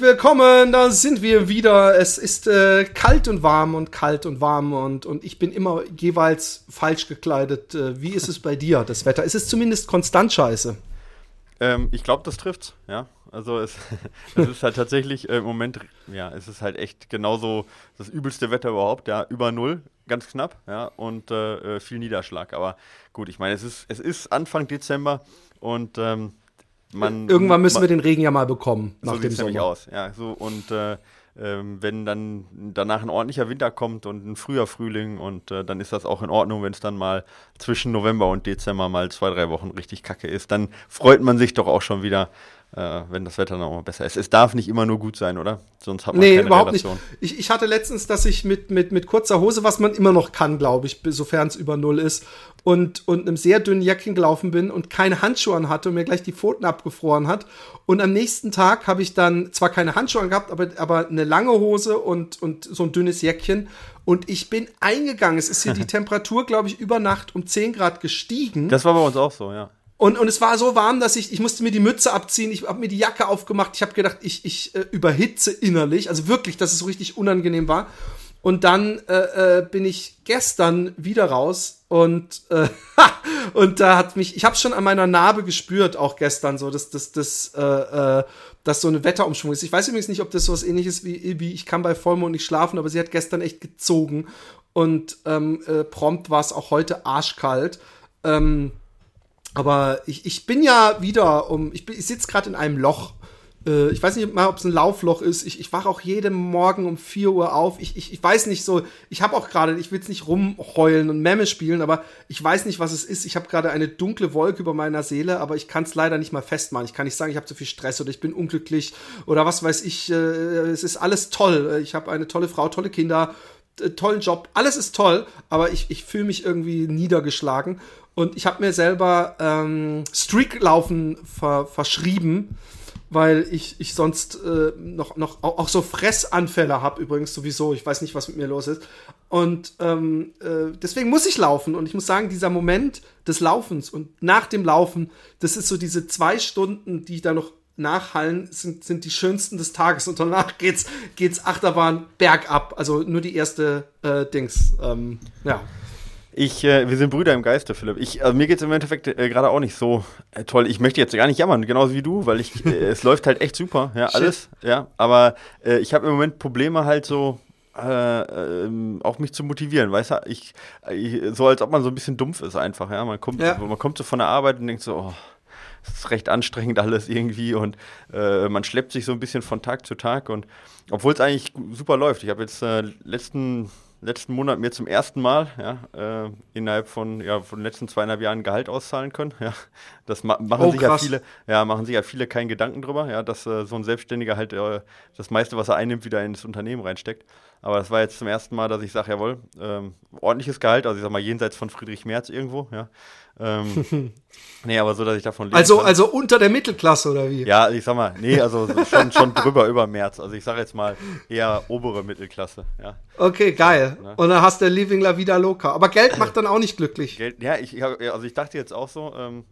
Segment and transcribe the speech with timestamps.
[0.00, 1.94] Herzlich willkommen, da sind wir wieder.
[1.98, 5.82] Es ist äh, kalt und warm und kalt und warm und, und ich bin immer
[5.94, 7.74] jeweils falsch gekleidet.
[7.74, 9.24] Äh, wie ist es bei dir, das Wetter?
[9.24, 10.78] Ist es zumindest konstant scheiße?
[11.60, 13.08] Ähm, ich glaube, das trifft's, ja.
[13.30, 13.76] Also es,
[14.36, 17.66] es ist halt tatsächlich äh, im Moment, ja, es ist halt echt genauso
[17.98, 22.54] das übelste Wetter überhaupt, ja, über null, ganz knapp, ja, und äh, äh viel Niederschlag.
[22.54, 22.78] Aber
[23.12, 25.20] gut, ich meine, es ist, es ist Anfang Dezember
[25.60, 26.32] und ähm,
[26.92, 28.96] man, Irgendwann müssen man, wir den Regen ja mal bekommen.
[29.02, 29.88] Nach so sieht es nämlich aus.
[29.92, 30.96] Ja, so und äh,
[31.38, 32.44] ähm, wenn dann
[32.74, 36.22] danach ein ordentlicher Winter kommt und ein früher Frühling und äh, dann ist das auch
[36.22, 37.24] in Ordnung, wenn es dann mal
[37.58, 41.54] zwischen November und Dezember mal zwei, drei Wochen richtig kacke ist, dann freut man sich
[41.54, 42.30] doch auch schon wieder,
[42.76, 44.16] äh, wenn das Wetter noch mal besser ist.
[44.16, 45.60] Es darf nicht immer nur gut sein, oder?
[45.82, 46.98] Sonst hat man nee, keine überhaupt Relation.
[47.20, 47.32] nicht.
[47.32, 50.30] Ich, ich hatte letztens, dass ich mit, mit, mit kurzer Hose, was man immer noch
[50.30, 52.24] kann, glaube ich, sofern es über Null ist,
[52.62, 56.04] und, und einem sehr dünnen Jäckchen gelaufen bin und keine Handschuhe an hatte und mir
[56.04, 57.46] gleich die Pfoten abgefroren hat.
[57.86, 61.52] Und am nächsten Tag habe ich dann zwar keine Handschuhe gehabt, aber, aber eine lange
[61.52, 63.68] Hose und, und so ein dünnes Jäckchen.
[64.04, 65.38] Und ich bin eingegangen.
[65.38, 68.68] Es ist hier die Temperatur, glaube ich, über Nacht um 10 Grad gestiegen.
[68.68, 69.70] Das war bei uns auch so, ja.
[70.00, 72.66] Und, und es war so warm, dass ich, ich musste mir die Mütze abziehen, ich
[72.66, 76.56] habe mir die Jacke aufgemacht, ich habe gedacht, ich, ich äh, überhitze innerlich, also wirklich,
[76.56, 77.86] dass es so richtig unangenehm war.
[78.40, 82.68] Und dann äh, äh, bin ich gestern wieder raus und äh,
[83.52, 86.88] und da hat mich, ich habe schon an meiner Narbe gespürt, auch gestern so, dass
[86.88, 88.24] das das äh, äh,
[88.64, 89.62] dass so eine Wetterumschwung ist.
[89.62, 92.32] Ich weiß übrigens nicht, ob das so was Ähnliches wie wie ich kann bei Vollmond
[92.32, 94.28] nicht schlafen, aber sie hat gestern echt gezogen
[94.72, 97.80] und ähm, äh, prompt war es auch heute arschkalt.
[98.24, 98.72] Ähm,
[99.54, 103.14] aber ich, ich bin ja wieder um, ich, ich sitze gerade in einem Loch.
[103.66, 105.44] Äh, ich weiß nicht mal, ob es ein Laufloch ist.
[105.44, 107.80] Ich, ich wache auch jeden Morgen um 4 Uhr auf.
[107.80, 111.10] Ich, ich, ich weiß nicht so, ich habe auch gerade, ich will jetzt nicht rumheulen
[111.10, 113.26] und Memme spielen, aber ich weiß nicht, was es ist.
[113.26, 116.32] Ich habe gerade eine dunkle Wolke über meiner Seele, aber ich kann es leider nicht
[116.32, 116.86] mal festmachen.
[116.86, 118.94] Ich kann nicht sagen, ich habe zu viel Stress oder ich bin unglücklich
[119.26, 120.10] oder was weiß ich.
[120.10, 121.80] Äh, es ist alles toll.
[121.82, 123.34] Ich habe eine tolle Frau, tolle Kinder,
[123.96, 124.48] tollen Job.
[124.54, 127.80] Alles ist toll, aber ich, ich fühle mich irgendwie niedergeschlagen.
[128.14, 132.56] Und ich habe mir selber ähm, Streaklaufen ver verschrieben,
[133.08, 137.72] weil ich, ich sonst äh, noch, noch auch, auch so Fressanfälle habe übrigens sowieso.
[137.72, 138.82] Ich weiß nicht, was mit mir los ist.
[139.28, 141.74] Und ähm, äh, deswegen muss ich laufen.
[141.74, 145.10] Und ich muss sagen, dieser Moment des Laufens und nach dem Laufen,
[145.40, 149.72] das ist so diese zwei Stunden, die da noch nachhallen, sind, sind die schönsten des
[149.72, 150.06] Tages.
[150.06, 152.74] Und danach geht's, geht's Achterbahn bergab.
[152.76, 154.74] Also nur die erste äh, Dings.
[154.80, 155.62] Ähm, ja.
[156.32, 157.96] Ich, äh, wir sind Brüder im Geiste, Philipp.
[157.98, 160.68] Ich, also mir geht es im Endeffekt äh, gerade auch nicht so äh, toll.
[160.68, 163.40] Ich möchte jetzt gar nicht jammern, genauso wie du, weil ich, äh, es läuft halt
[163.40, 164.86] echt super, ja, alles, ja.
[164.96, 167.40] Aber äh, ich habe im Moment Probleme halt so,
[167.76, 170.20] äh, ähm, auch mich zu motivieren, weißt du?
[170.26, 170.54] Ich,
[170.90, 173.04] ich, so als ob man so ein bisschen dumpf ist einfach, ja.
[173.04, 173.58] Man kommt, ja.
[173.58, 175.14] man kommt so von der Arbeit und denkt so, oh,
[175.82, 177.76] es ist recht anstrengend alles irgendwie und
[178.12, 180.46] man schleppt sich so ein bisschen von Tag zu Tag und
[180.90, 182.22] obwohl es eigentlich super läuft.
[182.22, 182.62] Ich habe jetzt
[183.02, 183.70] letzten
[184.00, 188.20] letzten Monat mir zum ersten Mal ja, äh, innerhalb von, ja, von den letzten zweieinhalb
[188.20, 189.34] Jahren Gehalt auszahlen können.
[189.40, 189.54] Ja.
[190.10, 193.08] Das ma machen oh, sich ja viele, ja, machen sich ja viele keinen Gedanken drüber,
[193.08, 194.80] ja, dass äh, so ein Selbstständiger halt äh,
[195.16, 197.24] das meiste, was er einnimmt, wieder ins Unternehmen reinsteckt.
[197.62, 200.96] Aber das war jetzt zum ersten Mal, dass ich sage, jawohl, ähm, ordentliches Gehalt, also
[200.96, 202.88] ich sag mal jenseits von Friedrich Merz irgendwo, ja.
[203.38, 204.12] Ähm,
[204.64, 205.56] nee, aber so, dass ich davon lebe.
[205.56, 205.86] Also, kann.
[205.86, 207.44] also unter der Mittelklasse oder wie?
[207.44, 210.20] Ja, ich sag mal, nee, also schon, schon drüber über März.
[210.20, 210.96] Also ich sage jetzt mal
[211.28, 212.96] eher obere Mittelklasse, ja.
[213.16, 213.96] Okay, geil.
[214.02, 214.14] Ne?
[214.16, 215.72] Und dann hast du Living La Vida Loca.
[215.72, 217.16] Aber Geld macht dann auch nicht glücklich.
[217.16, 219.44] Geld, ja, ich, also ich dachte jetzt auch so, ähm,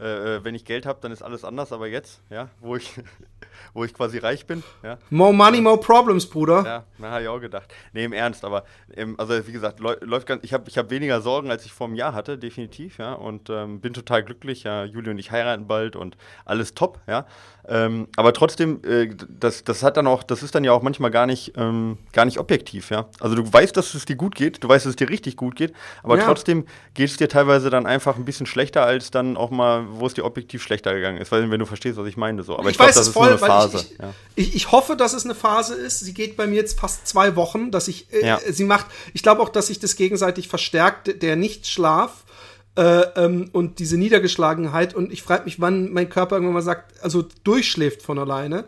[0.00, 2.94] äh, äh wenn ich Geld habe, dann ist alles anders, aber jetzt, ja, wo ich
[3.74, 4.62] wo ich quasi reich bin.
[4.82, 4.98] Ja.
[5.10, 6.64] More money, more problems, Bruder.
[6.64, 7.72] Ja, na, habe ich auch gedacht.
[7.92, 11.20] Nee, im Ernst, aber ähm, also wie gesagt, läuft ganz, ich habe ich hab weniger
[11.20, 13.12] Sorgen, als ich vor einem Jahr hatte, definitiv, ja.
[13.12, 14.84] Und ähm, bin total glücklich, ja.
[14.84, 17.26] Juli und ich heiraten bald und alles top, ja.
[17.68, 21.10] Ähm, aber trotzdem, äh, das, das hat dann auch, das ist dann ja auch manchmal
[21.10, 23.06] gar nicht, ähm, gar nicht objektiv, ja.
[23.20, 25.56] Also du weißt, dass es dir gut geht, du weißt, dass es dir richtig gut
[25.56, 25.72] geht,
[26.02, 26.24] aber ja.
[26.24, 26.64] trotzdem
[26.94, 30.14] geht es dir teilweise dann einfach ein bisschen schlechter, als dann auch mal, wo es
[30.14, 32.42] dir objektiv schlechter gegangen ist, weil wenn du verstehst, was ich meine.
[32.42, 32.58] So.
[32.58, 33.76] Aber ich, ich glaube, das ist voll, nur eine Phase.
[33.78, 34.14] Ich, ich, ja.
[34.34, 36.00] ich, ich, hoffe, dass es eine Phase ist.
[36.00, 38.40] Sie geht bei mir jetzt fast zwei Wochen, dass ich, äh, ja.
[38.48, 42.24] sie macht, ich glaube auch, dass sich das gegenseitig verstärkt, der Nichtschlaf
[42.76, 44.94] äh, ähm, und diese Niedergeschlagenheit.
[44.94, 48.64] Und ich frage mich, wann mein Körper irgendwann mal sagt, also durchschläft von alleine.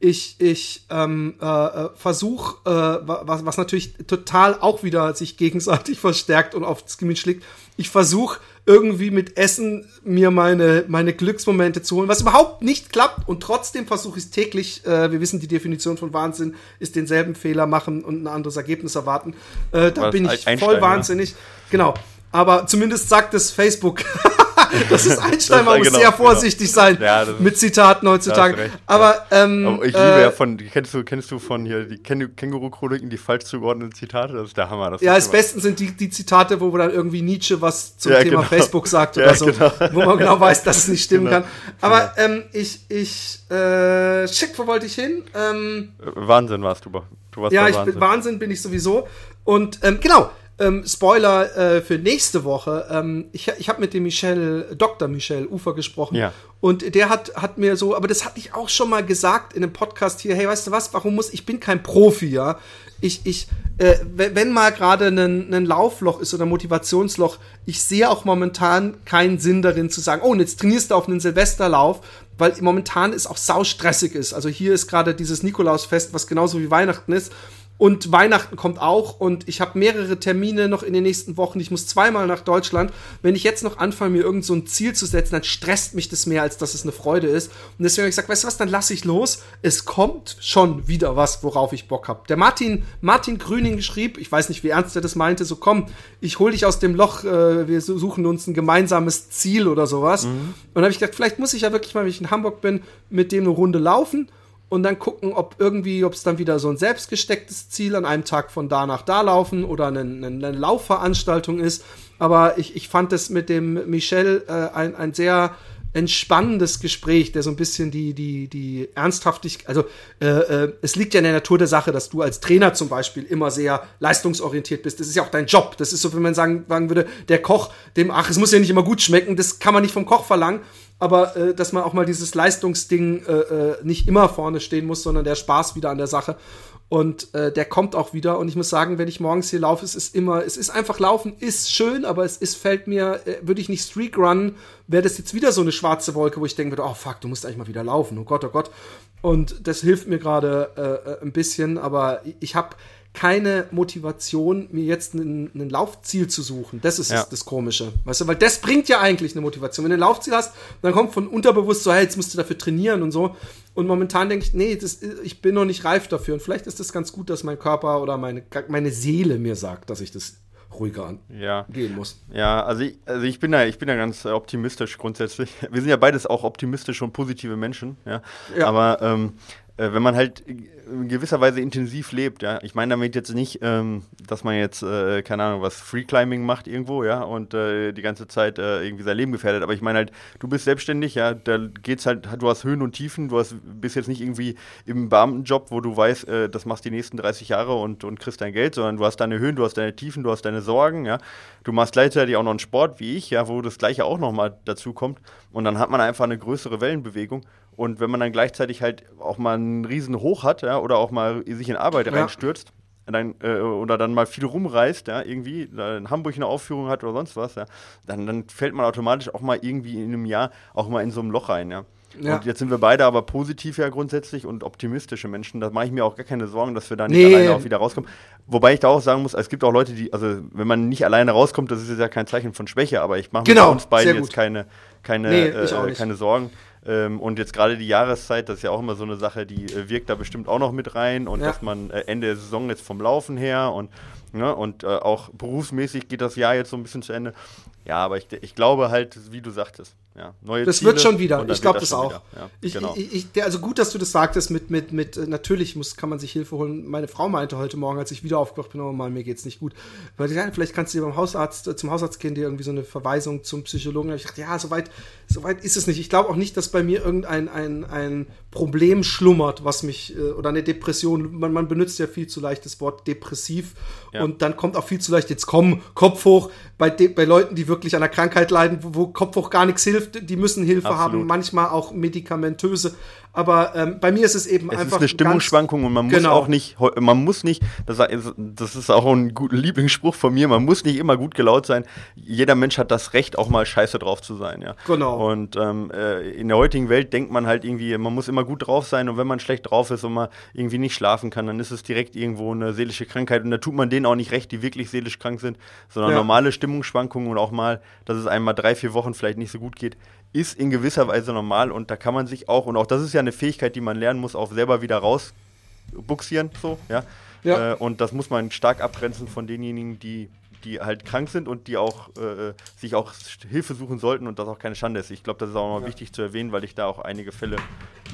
[0.00, 6.54] ich, ich ähm, äh, versuche, äh, was, was natürlich total auch wieder sich gegenseitig verstärkt
[6.54, 7.44] und aufs Gemüt schlägt,
[7.76, 13.28] ich versuche irgendwie mit Essen mir meine, meine Glücksmomente zu holen, was überhaupt nicht klappt
[13.28, 17.34] und trotzdem versuche ich es täglich, äh, wir wissen, die Definition von Wahnsinn ist denselben
[17.34, 19.34] Fehler machen und ein anderes Ergebnis erwarten.
[19.72, 21.34] Äh, da bin ich voll wahnsinnig.
[21.70, 21.94] Genau.
[22.32, 24.02] Aber zumindest sagt es Facebook.
[24.90, 26.16] das ist Einstein, man muss genau, sehr genau.
[26.16, 26.86] vorsichtig genau.
[26.86, 28.70] sein ja, mit Zitaten heutzutage.
[28.86, 31.98] Aber, ähm, Aber ich liebe äh, ja von, kennst du, kennst du von hier die
[31.98, 34.34] Känguru-Chroniken, die falsch zugeordneten Zitate?
[34.34, 34.90] Das ist der Hammer.
[34.92, 38.18] Das ja, das Besten sind die, die Zitate, wo dann irgendwie Nietzsche was zum ja,
[38.18, 38.42] Thema genau.
[38.42, 39.72] Facebook sagt oder so, genau.
[39.92, 41.40] wo man genau weiß, dass es nicht stimmen genau.
[41.40, 41.50] kann.
[41.80, 45.24] Aber ähm, ich, ich, äh, shit, wo wollte ich hin?
[45.34, 47.94] Ähm, Wahnsinn warst du, du warst Ja, ich Wahnsinn.
[47.94, 49.08] Bin, Wahnsinn bin ich sowieso.
[49.44, 52.86] Und ähm, genau, ähm, Spoiler äh, für nächste Woche.
[52.90, 55.08] Ähm, ich ich habe mit dem Michel, Dr.
[55.08, 56.14] Michel Ufer gesprochen.
[56.16, 56.32] Ja.
[56.60, 59.62] Und der hat, hat mir so, aber das hatte ich auch schon mal gesagt in
[59.62, 62.58] einem Podcast hier, hey, weißt du was, warum muss, ich bin kein Profi, ja.
[63.00, 63.48] Ich, ich,
[63.78, 68.94] äh, wenn mal gerade ein, ein Laufloch ist oder ein Motivationsloch, ich sehe auch momentan
[69.04, 72.00] keinen Sinn darin zu sagen, oh, und jetzt trainierst du auf einen Silvesterlauf,
[72.38, 74.32] weil momentan es auch saustressig ist.
[74.32, 77.32] Also hier ist gerade dieses Nikolausfest, was genauso wie Weihnachten ist.
[77.76, 81.58] Und Weihnachten kommt auch und ich habe mehrere Termine noch in den nächsten Wochen.
[81.58, 82.92] Ich muss zweimal nach Deutschland.
[83.20, 86.08] Wenn ich jetzt noch anfange, mir irgend so ein Ziel zu setzen, dann stresst mich
[86.08, 87.48] das mehr, als dass es eine Freude ist.
[87.76, 89.42] Und deswegen habe ich gesagt, weißt du was, dann lasse ich los.
[89.62, 92.20] Es kommt schon wieder was, worauf ich Bock habe.
[92.28, 95.86] Der Martin, Martin Grüning schrieb, ich weiß nicht, wie ernst er das meinte, so komm,
[96.20, 100.26] ich hole dich aus dem Loch, äh, wir suchen uns ein gemeinsames Ziel oder sowas.
[100.26, 100.30] Mhm.
[100.30, 102.60] Und dann habe ich gedacht, vielleicht muss ich ja wirklich mal, wenn ich in Hamburg
[102.60, 104.28] bin, mit dem eine Runde laufen
[104.68, 108.24] und dann gucken, ob irgendwie, ob es dann wieder so ein selbstgestecktes Ziel an einem
[108.24, 111.84] Tag von da nach da laufen oder eine, eine, eine Laufveranstaltung ist.
[112.18, 115.54] Aber ich, ich fand es mit dem Michel äh, ein, ein sehr
[115.94, 119.84] entspannendes Gespräch, der so ein bisschen die, die, die Ernsthaftigkeit, also
[120.20, 122.88] äh, äh, es liegt ja in der Natur der Sache, dass du als Trainer zum
[122.88, 124.98] Beispiel immer sehr leistungsorientiert bist.
[124.98, 125.76] Das ist ja auch dein Job.
[125.76, 128.58] Das ist so, wenn man sagen, sagen würde, der Koch, dem, ach, es muss ja
[128.58, 130.60] nicht immer gut schmecken, das kann man nicht vom Koch verlangen
[130.98, 135.02] aber äh, dass man auch mal dieses Leistungsding äh, äh, nicht immer vorne stehen muss,
[135.02, 136.36] sondern der Spaß wieder an der Sache.
[136.88, 138.38] Und äh, der kommt auch wieder.
[138.38, 140.98] Und ich muss sagen, wenn ich morgens hier laufe, es ist immer, es ist einfach
[140.98, 144.56] laufen, ist schön, aber es ist, fällt mir, äh, würde ich nicht Streak runnen,
[144.86, 147.46] wäre das jetzt wieder so eine schwarze Wolke, wo ich denke, oh fuck, du musst
[147.46, 148.18] eigentlich mal wieder laufen.
[148.18, 148.70] Oh Gott, oh Gott.
[149.22, 152.76] Und das hilft mir gerade äh, äh ein bisschen, aber ich habe
[153.14, 156.80] keine Motivation, mir jetzt ein, Laufziel zu suchen.
[156.82, 157.24] Das ist ja.
[157.30, 157.92] das, Komische.
[158.04, 159.84] Weißt du, weil das bringt ja eigentlich eine Motivation.
[159.84, 160.52] Wenn du ein Laufziel hast,
[160.82, 163.36] dann kommt von unterbewusst so, hey, jetzt musst du dafür trainieren und so.
[163.74, 166.34] Und momentan denke ich, nee, das, ich bin noch nicht reif dafür.
[166.34, 169.90] Und vielleicht ist das ganz gut, dass mein Körper oder meine, meine Seele mir sagt,
[169.90, 170.38] dass ich das
[170.78, 171.66] ruhiger an ja.
[171.72, 172.20] gehen muss.
[172.32, 175.52] Ja, also ich, also ich bin da, ich bin da ganz optimistisch grundsätzlich.
[175.70, 178.22] Wir sind ja beides auch optimistische und positive Menschen, ja.
[178.58, 178.66] ja.
[178.66, 179.34] Aber ähm,
[179.76, 180.42] äh, wenn man halt
[180.86, 182.58] in gewisser Weise intensiv lebt, ja.
[182.62, 186.68] Ich meine damit jetzt nicht, ähm, dass man jetzt, äh, keine Ahnung, was Freeclimbing macht
[186.68, 189.62] irgendwo, ja, und äh, die ganze Zeit äh, irgendwie sein Leben gefährdet.
[189.62, 192.92] Aber ich meine halt, du bist selbstständig, ja, da geht's halt, du hast Höhen und
[192.92, 196.84] Tiefen, du hast, bist jetzt nicht irgendwie im Beamtenjob, wo du weißt, äh, das machst
[196.84, 199.64] die nächsten 30 Jahre und, und kriegst dein Geld, sondern du hast deine Höhen, du
[199.64, 201.18] hast deine Tiefen, du hast deine Sorgen, ja.
[201.64, 204.58] Du machst gleichzeitig auch noch einen Sport wie ich, ja, wo das Gleiche auch nochmal
[204.64, 205.20] dazu kommt.
[205.50, 207.46] Und dann hat man einfach eine größere Wellenbewegung.
[207.76, 211.10] Und wenn man dann gleichzeitig halt auch mal einen riesen Hoch hat, ja, oder auch
[211.10, 212.12] mal sich in Arbeit ja.
[212.12, 212.72] reinstürzt,
[213.06, 217.12] dann, äh, oder dann mal viel rumreist, ja, irgendwie, in Hamburg eine Aufführung hat oder
[217.12, 217.66] sonst was, ja,
[218.06, 221.20] dann, dann fällt man automatisch auch mal irgendwie in einem Jahr auch mal in so
[221.20, 221.84] einem Loch rein, ja.
[222.20, 222.36] Ja.
[222.36, 225.60] Und jetzt sind wir beide aber positiv ja grundsätzlich und optimistische Menschen.
[225.60, 227.34] Da mache ich mir auch gar keine Sorgen, dass wir da nicht nee.
[227.34, 228.08] alleine auch wieder rauskommen.
[228.46, 231.04] Wobei ich da auch sagen muss, es gibt auch Leute, die, also wenn man nicht
[231.04, 233.72] alleine rauskommt, das ist ja kein Zeichen von Schwäche, aber ich mache mir genau, bei
[233.72, 234.66] uns beiden jetzt keine,
[235.02, 236.50] keine, nee, äh, keine Sorgen.
[236.86, 239.64] Ähm, und jetzt gerade die Jahreszeit, das ist ja auch immer so eine Sache, die
[239.66, 241.28] äh, wirkt da bestimmt auch noch mit rein.
[241.28, 241.46] Und ja.
[241.46, 243.90] dass man äh, Ende der Saison jetzt vom Laufen her und,
[244.32, 247.32] ne, und äh, auch berufsmäßig geht das Jahr jetzt so ein bisschen zu Ende.
[247.84, 251.18] Ja, aber ich, ich glaube halt, wie du sagtest, ja, neue das Ziele wird schon
[251.18, 251.44] wieder.
[251.48, 252.12] Ich glaube das, das auch.
[252.12, 252.94] Ja, ich, genau.
[252.96, 254.48] ich, ich, also gut, dass du das sagtest.
[254.48, 256.86] Mit, mit, mit äh, natürlich muss, kann man sich Hilfe holen.
[256.86, 259.58] Meine Frau meinte heute Morgen, als ich wieder aufgewacht bin, oh Mann, mir geht's nicht
[259.58, 259.74] gut.
[260.16, 262.70] Weil ja, vielleicht kannst du dir beim Hausarzt, äh, zum Hausarzt gehen, dir irgendwie so
[262.70, 264.10] eine Verweisung zum Psychologen.
[264.10, 264.88] Da ich dachte, ja, soweit,
[265.26, 265.98] soweit ist es nicht.
[265.98, 270.20] Ich glaube auch nicht, dass bei mir irgendein ein, ein Problem schlummert, was mich äh,
[270.20, 271.34] oder eine Depression.
[271.34, 273.74] Man, man benutzt ja viel zu leicht das Wort depressiv
[274.12, 274.22] ja.
[274.22, 277.56] und dann kommt auch viel zu leicht jetzt komm Kopf hoch bei de, bei Leuten,
[277.56, 280.36] die wirklich an einer Krankheit leiden, wo, wo Kopf hoch gar nichts hilft hilft, die
[280.36, 281.12] müssen Hilfe Absolut.
[281.12, 282.94] haben, manchmal auch medikamentöse.
[283.34, 284.96] Aber ähm, bei mir ist es eben es einfach.
[284.96, 286.32] ist eine Stimmungsschwankung und man muss Genau.
[286.32, 287.98] auch nicht, man muss nicht, das,
[288.36, 291.84] das ist auch ein guter Lieblingsspruch von mir, man muss nicht immer gut gelaunt sein.
[292.14, 294.74] Jeder Mensch hat das Recht, auch mal scheiße drauf zu sein, ja.
[294.86, 295.30] Genau.
[295.30, 298.66] Und ähm, äh, in der heutigen Welt denkt man halt irgendwie, man muss immer gut
[298.66, 301.58] drauf sein und wenn man schlecht drauf ist und man irgendwie nicht schlafen kann, dann
[301.60, 304.52] ist es direkt irgendwo eine seelische Krankheit und da tut man denen auch nicht recht,
[304.52, 306.18] die wirklich seelisch krank sind, sondern Ja.
[306.18, 309.58] normale Stimmungsschwankungen und auch mal, dass es einem mal drei, vier Wochen vielleicht nicht so
[309.58, 309.96] gut geht,
[310.34, 313.14] ist in gewisser Weise normal und da kann man sich auch, und auch das ist
[313.14, 317.04] ja eine Fähigkeit, die man lernen muss, auch selber wieder rausbuxieren, so, ja.
[317.44, 317.72] Ja.
[317.72, 320.30] Äh, und das muss man stark abgrenzen von denjenigen, die,
[320.64, 323.12] die halt krank sind und die auch äh, sich auch
[323.50, 325.10] Hilfe suchen sollten und das auch keine Schande ist.
[325.10, 325.86] Ich glaube, das ist auch noch Ja.
[325.88, 327.56] wichtig zu erwähnen, weil ich da auch einige Fälle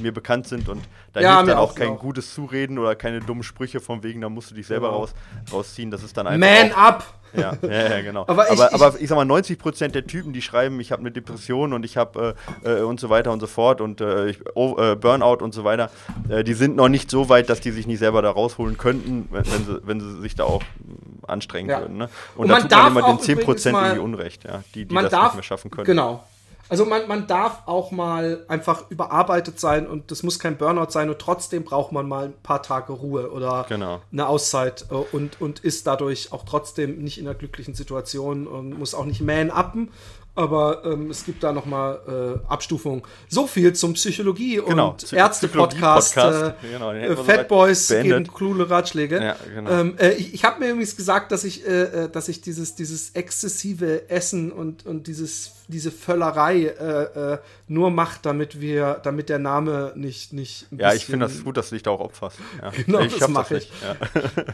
[0.00, 2.00] mir bekannt sind und da Ja, hilft dann auch auch, kein auch.
[2.00, 4.98] gutes Zureden oder keine dummen Sprüche von wegen, da musst du dich selber Genau.
[5.00, 5.14] raus,
[5.52, 5.90] rausziehen.
[5.92, 6.48] Das ist dann einfach.
[6.48, 7.19] Man auch, up!
[7.34, 8.22] Ja, ja, ja, genau.
[8.22, 10.78] Aber Aber ich- ich, aber, ich- ich sag mal, 90 Prozent der Typen, die schreiben,
[10.80, 12.34] ich habe eine Depression und ich habe
[12.64, 15.52] äh, äh, und so weiter und so fort und äh, ich, oh, äh, Burnout und
[15.54, 15.90] so weiter,
[16.28, 19.28] äh, die sind noch nicht so weit, dass die sich nicht selber da rausholen könnten,
[19.30, 21.80] wenn, wenn, sie, wenn sie sich da auch mh, anstrengen Ja.
[21.80, 21.96] würden.
[21.98, 22.08] Ne?
[22.36, 25.10] Und Und, da tut man immer den 10 Prozent irgendwie Unrecht, ja, die, die das
[25.10, 25.86] darf, nicht mehr schaffen können.
[25.86, 26.24] Genau.
[26.70, 31.10] Also man, man darf auch mal einfach überarbeitet sein und das muss kein Burnout sein
[31.10, 34.00] und trotzdem braucht man mal ein paar Tage Ruhe oder Genau.
[34.12, 38.78] eine Auszeit äh, und, und ist dadurch auch trotzdem nicht in einer glücklichen Situation und
[38.78, 39.90] muss auch nicht man-uppen.
[40.36, 43.02] Aber ähm, es gibt da nochmal äh, Abstufungen.
[43.28, 46.16] So viel zum Psychologie- Genau, und Ärzte-Podcast.
[46.16, 48.24] Äh, Genau, äh, Fat Boys beendet.
[48.28, 49.20] geben coole Ratschläge.
[49.22, 49.70] Ja, genau.
[49.70, 52.76] ähm, äh, ich ich habe mir übrigens gesagt, dass ich, äh, äh, dass ich dieses,
[52.76, 59.28] dieses exzessive Essen und, und dieses, diese Völlerei äh, äh, nur macht, damit wir, damit
[59.28, 62.38] der Name nicht, nicht Ja, ich finde das gut, dass du dich da auch opferst.
[62.60, 62.70] Ja.
[62.90, 63.70] Genau, ich das schaff mach nicht.
[63.82, 63.96] Ja.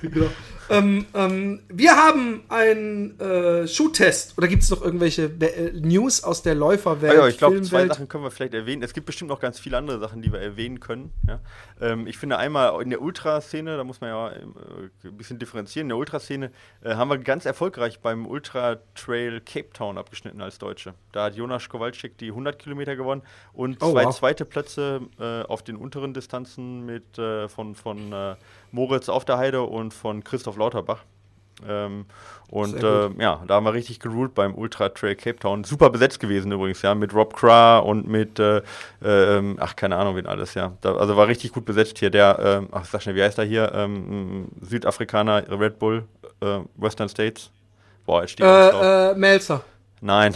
[0.02, 0.26] genau.
[0.68, 4.36] ähm, ähm, wir haben einen äh, Schuhtest.
[4.36, 7.12] Oder gibt es noch irgendwelche Be äh, News aus der Läuferwelt?
[7.12, 7.86] Ah ja, ich glaube, zwei?
[7.86, 8.82] Sachen können wir vielleicht erwähnen.
[8.82, 11.12] Es gibt bestimmt noch ganz viele andere Sachen, die wir erwähnen können.
[11.26, 11.40] Ja.
[11.80, 14.42] Ähm, ich finde einmal in der Ultraszene, da muss man ja äh,
[15.04, 16.50] ein bisschen differenzieren, in der Ultraszene
[16.82, 20.94] äh, haben wir ganz erfolgreich beim Ultra Trail Cape Town abgeschnitten als Deutsche.
[21.16, 23.22] Da hat Jonas Kowalczyk die 100 Kilometer gewonnen
[23.54, 24.14] und Oh, zwei wow.
[24.14, 28.34] zweite Plätze äh, auf den unteren Distanzen mit äh, von, von äh,
[28.70, 31.04] Moritz auf der Heide und von Christoph Lauterbach.
[31.66, 32.04] Ähm,
[32.50, 35.64] und äh, ja, da haben wir richtig geruled beim Ultra Trail Cape Town.
[35.64, 38.60] Super besetzt gewesen übrigens, ja, mit Rob Cra und mit, äh,
[39.02, 40.72] ähm, ach, keine Ahnung, wen alles, ja.
[40.82, 42.10] Da, also war richtig gut besetzt hier.
[42.10, 43.72] Der, ähm, ach, sag schnell, wie heißt er hier?
[43.74, 46.04] Ähm, Südafrikaner, Red Bull,
[46.42, 47.50] äh, Western States.
[48.04, 49.64] Boah, jetzt steht Äh, äh, Melzer.
[50.06, 50.34] Nein.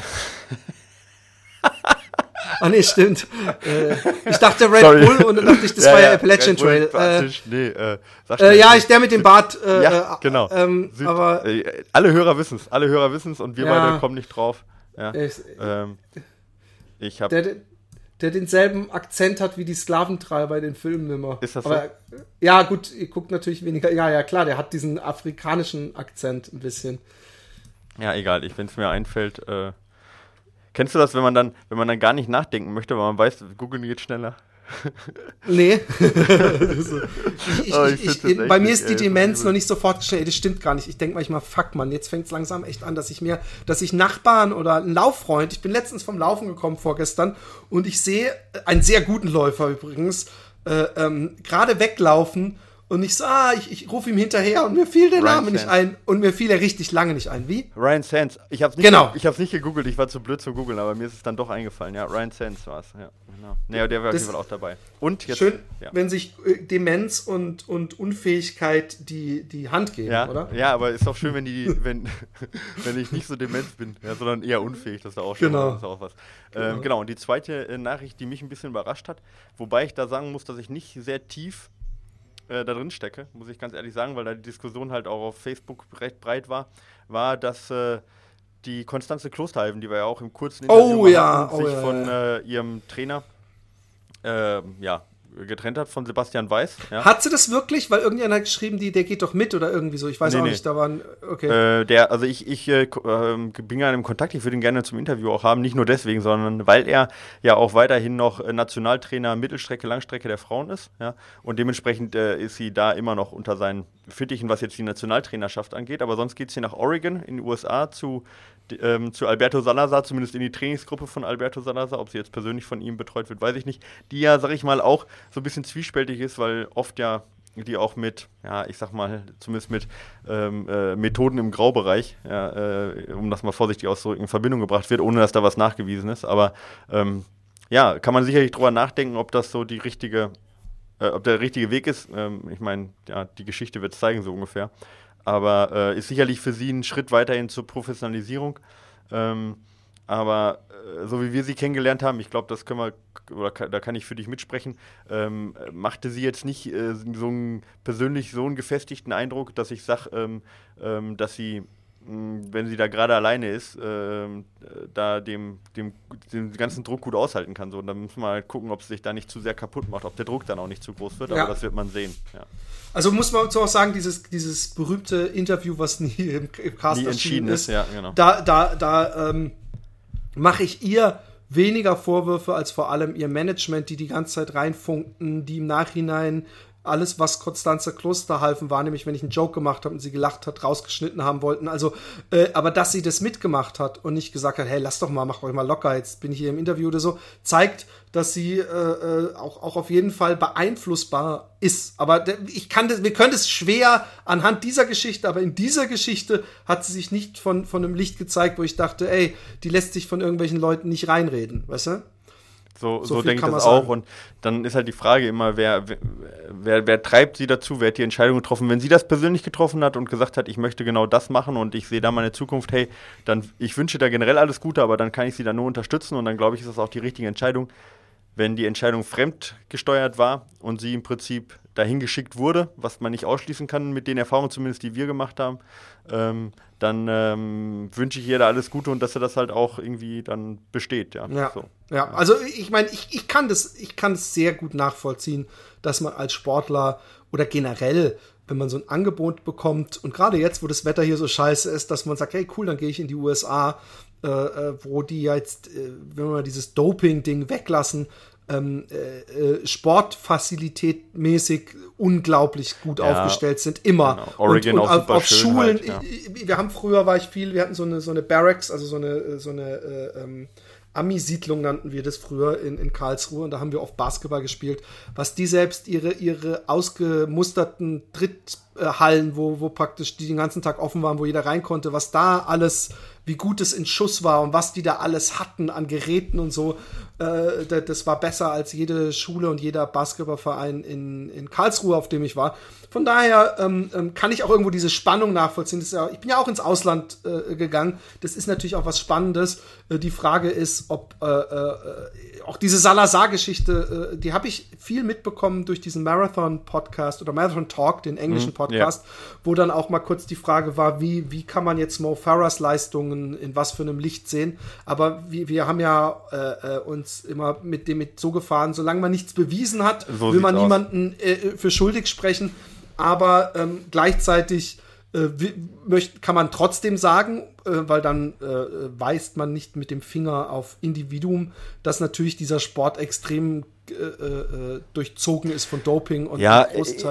[2.60, 3.26] Ah, nee, stimmt.
[3.64, 3.94] äh,
[4.28, 5.06] ich dachte Red Sorry.
[5.06, 7.26] Bull und dann dachte ich, das war ja, Appalachian Red Bull, Trail.
[7.26, 7.98] Äh, nee, äh,
[8.38, 9.56] äh, ja, ich, der mit dem Bart.
[9.64, 10.50] Äh, ja, äh, genau.
[10.50, 13.86] Ähm, Süd- aber äh, alle Hörer wissen es, alle Hörer wissen es und wir Ja.
[13.88, 14.64] beide kommen nicht drauf.
[14.98, 15.14] Ja.
[15.14, 15.98] ich, Ähm,
[16.98, 17.56] ich habe der,
[18.20, 21.38] der denselben Akzent hat wie die Sklaventreiber in den Filmen immer.
[21.40, 21.90] Ist das Aber,
[22.40, 23.90] Ja, gut, ihr guckt natürlich weniger.
[23.92, 26.98] Ja, ja, klar, der hat diesen afrikanischen Akzent ein bisschen.
[27.98, 29.46] Ja, egal, wenn es mir einfällt.
[29.48, 29.72] Äh,
[30.72, 33.18] kennst du das, wenn man dann, wenn man dann gar nicht nachdenken möchte, weil man
[33.18, 34.36] weiß, googeln geht schneller?
[35.46, 35.80] Nee.
[35.98, 39.66] Also, ich, ich, Oh, ich ich, ich, echt bei mir ist die Demenz noch nicht
[39.66, 40.26] so fortgeschritten.
[40.26, 40.86] Das stimmt gar nicht.
[40.88, 43.82] Ich denke manchmal, fuck man, jetzt fängt es langsam echt an, dass ich mir, dass
[43.82, 47.36] ich Nachbarn oder einen Lauffreund, ich bin letztens vom Laufen gekommen vorgestern
[47.68, 48.32] und ich sehe
[48.64, 50.26] einen sehr guten Läufer übrigens,
[50.66, 52.56] äh, ähm, gerade weglaufen
[52.90, 55.50] und ich so, ah, ich, ich rufe ihm hinterher und mir fiel der Ryan Name
[55.52, 55.72] nicht Sands.
[55.74, 57.48] ein und mir fiel er richtig lange nicht ein.
[57.48, 57.70] Wie?
[57.76, 58.38] Ryan Sands.
[58.50, 59.12] Ich habe nicht, Genau.
[59.14, 61.36] ich hab's nicht gegoogelt, ich war zu blöd zu googeln, aber mir ist es dann
[61.36, 61.94] doch eingefallen.
[61.94, 62.88] Ja, Ryan Sands war es.
[62.98, 63.56] Ja, genau.
[63.68, 64.76] Nee, der war auf jeden Fall auch dabei.
[64.98, 65.38] Und jetzt.
[65.38, 65.90] Schön, ja.
[65.92, 70.48] wenn sich äh, Demenz und, und Unfähigkeit die, die Hand geben, Ja, oder?
[70.52, 72.08] ja, aber ist auch schön, wenn die, wenn,
[72.84, 75.70] wenn ich nicht so dement bin, ja, sondern eher unfähig, das ist auch schon Genau.
[75.70, 76.12] das ist auch was.
[76.54, 79.22] Ähm, genau, und die zweite äh, Nachricht, die mich ein bisschen überrascht hat,
[79.56, 81.70] wobei ich da sagen muss, dass ich nicht sehr tief
[82.50, 85.28] äh, da drin stecke, muss ich ganz ehrlich sagen, weil da die Diskussion halt auch
[85.28, 86.68] auf Facebook recht breit war,
[87.08, 88.00] war, dass äh,
[88.64, 91.74] die Konstanze Klosterhalven, die wir ja auch im kurzen Oh mal ja, hatten, oh sich
[91.74, 92.36] ja, von ja.
[92.36, 93.22] Äh, ihrem Trainer
[94.24, 95.02] äh, ja,
[95.46, 96.76] getrennt hat, von Sebastian Weiß.
[96.90, 97.04] Ja.
[97.04, 97.90] Hat sie das wirklich?
[97.90, 100.08] Weil irgendjemand hat geschrieben, die, der geht doch mit oder irgendwie so.
[100.08, 100.50] Ich weiß Nee, auch nee.
[100.50, 101.02] nicht, da waren.
[101.28, 101.80] Okay.
[101.80, 104.82] Äh, der, also ich, ich äh, ähm, bin ja im Kontakt, ich würde ihn gerne
[104.82, 107.08] zum Interview auch haben, nicht nur deswegen, sondern weil er
[107.42, 112.38] ja auch weiterhin noch äh, Nationaltrainer Mittelstrecke, Langstrecke der Frauen ist, ja, und dementsprechend äh,
[112.40, 116.34] ist sie da immer noch unter seinen Fittichen, was jetzt die Nationaltrainerschaft angeht, aber sonst
[116.34, 118.24] geht sie nach Oregon in den USA zu,
[118.72, 122.64] ähm, zu Alberto Salazar, zumindest in die Trainingsgruppe von Alberto Salazar, ob sie jetzt persönlich
[122.64, 125.42] von ihm betreut wird, weiß ich nicht, die ja, sag ich mal, auch so ein
[125.42, 127.22] bisschen zwiespältig ist, weil oft ja
[127.56, 129.88] die auch mit, ja, ich sag mal, zumindest mit
[130.28, 134.88] ähm, äh, Methoden im Graubereich, ja, äh, um das mal vorsichtig auszudrücken, in Verbindung gebracht
[134.90, 136.24] wird, ohne dass da was nachgewiesen ist.
[136.24, 136.54] Aber
[136.90, 137.24] ähm,
[137.68, 140.30] ja, kann man sicherlich drüber nachdenken, ob das so die richtige,
[141.00, 142.08] äh, ob der richtige Weg ist.
[142.14, 144.70] Ähm, ich meine, ja, die Geschichte wird es zeigen, so ungefähr.
[145.24, 148.58] Aber äh, ist sicherlich für sie ein Schritt weiterhin zur Professionalisierung.
[149.10, 149.56] Ähm,
[150.10, 152.94] aber äh, so wie wir sie kennengelernt haben, ich glaube, das können wir,
[153.32, 154.76] oder da kann ich für dich mitsprechen,
[155.08, 159.84] ähm, machte sie jetzt nicht äh, so einen persönlich so einen gefestigten Eindruck, dass ich
[159.84, 160.42] sage, ähm,
[160.82, 161.62] ähm, dass sie,
[162.10, 164.44] wenn sie da gerade alleine ist, ähm,
[164.92, 165.92] da dem, dem,
[166.32, 167.70] den ganzen Druck gut aushalten kann.
[167.70, 169.88] So, und dann muss man halt gucken, ob es sich da nicht zu sehr kaputt
[169.88, 172.14] macht, ob der Druck dann auch nicht zu groß wird, aber das wird man sehen.
[172.32, 172.44] Ja.
[172.92, 177.00] Also muss man so auch sagen, dieses, dieses berühmte Interview, was nie im, im Cast
[177.00, 178.12] nie entschieden ist, ist ja, genau.
[178.14, 179.52] da, da, da ähm,
[180.34, 185.44] mache ich ihr weniger Vorwürfe als vor allem ihr Management, die die ganze Zeit reinfunkten,
[185.44, 186.46] die im Nachhinein
[186.82, 190.46] alles, was Konstanze Klosterhalfen war, nämlich wenn ich einen Joke gemacht habe und sie gelacht
[190.46, 191.68] hat, rausgeschnitten haben wollten.
[191.68, 191.92] Also,
[192.30, 195.26] äh, aber dass sie das mitgemacht hat und nicht gesagt hat, hey, lass doch mal,
[195.26, 198.58] mach euch mal locker, jetzt bin ich hier im Interview oder so, zeigt, dass sie
[198.58, 201.94] äh, äh, auch, auch auf jeden Fall beeinflussbar ist.
[201.98, 206.44] Aber ich kann das, wir können es schwer anhand dieser Geschichte, aber in dieser Geschichte
[206.64, 209.92] hat sie sich nicht von, von einem Licht gezeigt, wo ich dachte, ey, die lässt
[209.92, 212.02] sich von irgendwelchen Leuten nicht reinreden, weißt du?
[212.80, 213.88] So, so, so denke ich das auch.
[213.88, 214.06] Und
[214.40, 215.84] dann ist halt die Frage immer, wer,
[216.48, 218.70] wer, wer, treibt sie dazu, wer hat die Entscheidung getroffen?
[218.70, 221.74] Wenn sie das persönlich getroffen hat und gesagt hat, ich möchte genau das machen und
[221.74, 222.88] ich sehe da meine Zukunft, hey,
[223.26, 226.16] dann ich wünsche da generell alles Gute, aber dann kann ich sie da nur unterstützen
[226.16, 227.68] und dann glaube ich, ist das auch die richtige Entscheidung.
[228.34, 233.24] Wenn die Entscheidung fremdgesteuert war und sie im Prinzip dahin geschickt wurde, was man nicht
[233.24, 235.58] ausschließen kann mit den Erfahrungen zumindest, die wir gemacht haben,
[236.10, 239.78] ähm, dann ähm, wünsche ich ihr da alles Gute und dass er das halt auch
[239.78, 241.14] irgendwie dann besteht.
[241.14, 241.64] Ja, ja, so.
[241.90, 242.10] ja.
[242.10, 245.46] also ich meine, ich, ich kann das, ich kann es sehr gut nachvollziehen,
[245.82, 247.00] dass man als Sportler
[247.32, 251.16] oder generell wenn man so ein Angebot bekommt und gerade jetzt, wo das Wetter hier
[251.16, 253.78] so scheiße ist, dass man sagt, hey cool, dann gehe ich in die USA,
[254.22, 258.06] äh, äh, wo die jetzt, äh, wenn wir mal dieses Doping-Ding weglassen,
[258.50, 264.16] ähm, äh, äh, Sportfazilität mäßig unglaublich gut ja, aufgestellt sind, immer.
[264.16, 264.34] Genau.
[264.38, 266.00] Oregon und, und auf, auf Schulen, halt, ja.
[266.02, 268.96] wir haben früher war ich viel, wir hatten so eine, so eine Barracks, also so
[268.96, 270.48] eine, so eine äh, ähm,
[270.92, 274.82] Ami-Siedlung nannten wir das früher in, in Karlsruhe und da haben wir oft Basketball gespielt,
[275.14, 278.02] was die selbst ihre, ihre ausgemusterten
[278.80, 282.10] Dritthallen, wo, wo praktisch die den ganzen Tag offen waren, wo jeder rein konnte, was
[282.10, 282.90] da alles,
[283.24, 286.50] wie gut es in Schuss war und was die da alles hatten an Geräten und
[286.52, 286.78] so,
[287.18, 292.24] äh, das war besser als jede Schule und jeder Basketballverein in, in Karlsruhe, auf dem
[292.24, 292.56] ich war.
[292.90, 295.84] Von daher ähm, ähm, kann ich auch irgendwo diese Spannung nachvollziehen.
[295.92, 297.98] Ja, ich bin ja auch ins Ausland äh, gegangen.
[298.20, 299.60] Das ist natürlich auch was Spannendes.
[299.88, 305.02] Äh, die Frage ist, ob äh, äh, auch diese Salazar-Geschichte, äh, die habe ich viel
[305.02, 309.10] mitbekommen durch diesen Marathon-Podcast oder Marathon Talk, den englischen mhm, Podcast, ja.
[309.44, 312.58] wo dann auch mal kurz die Frage war, wie, wie kann man jetzt Mo Farahs
[312.60, 314.58] Leistungen in was für einem Licht sehen.
[314.86, 319.10] Aber wir, wir haben ja äh, uns immer mit dem mit so gefahren, solange man
[319.10, 321.14] nichts bewiesen hat, so will man niemanden
[321.56, 322.50] für schuldig sprechen
[323.00, 324.80] aber ähm, gleichzeitig äh,
[326.20, 328.44] kann man trotzdem sagen, äh, weil dann äh,
[328.98, 334.80] weist man nicht mit dem Finger auf Individuum, dass natürlich dieser Sport extrem äh, äh,
[334.94, 336.66] durchzogen ist von Doping und ja,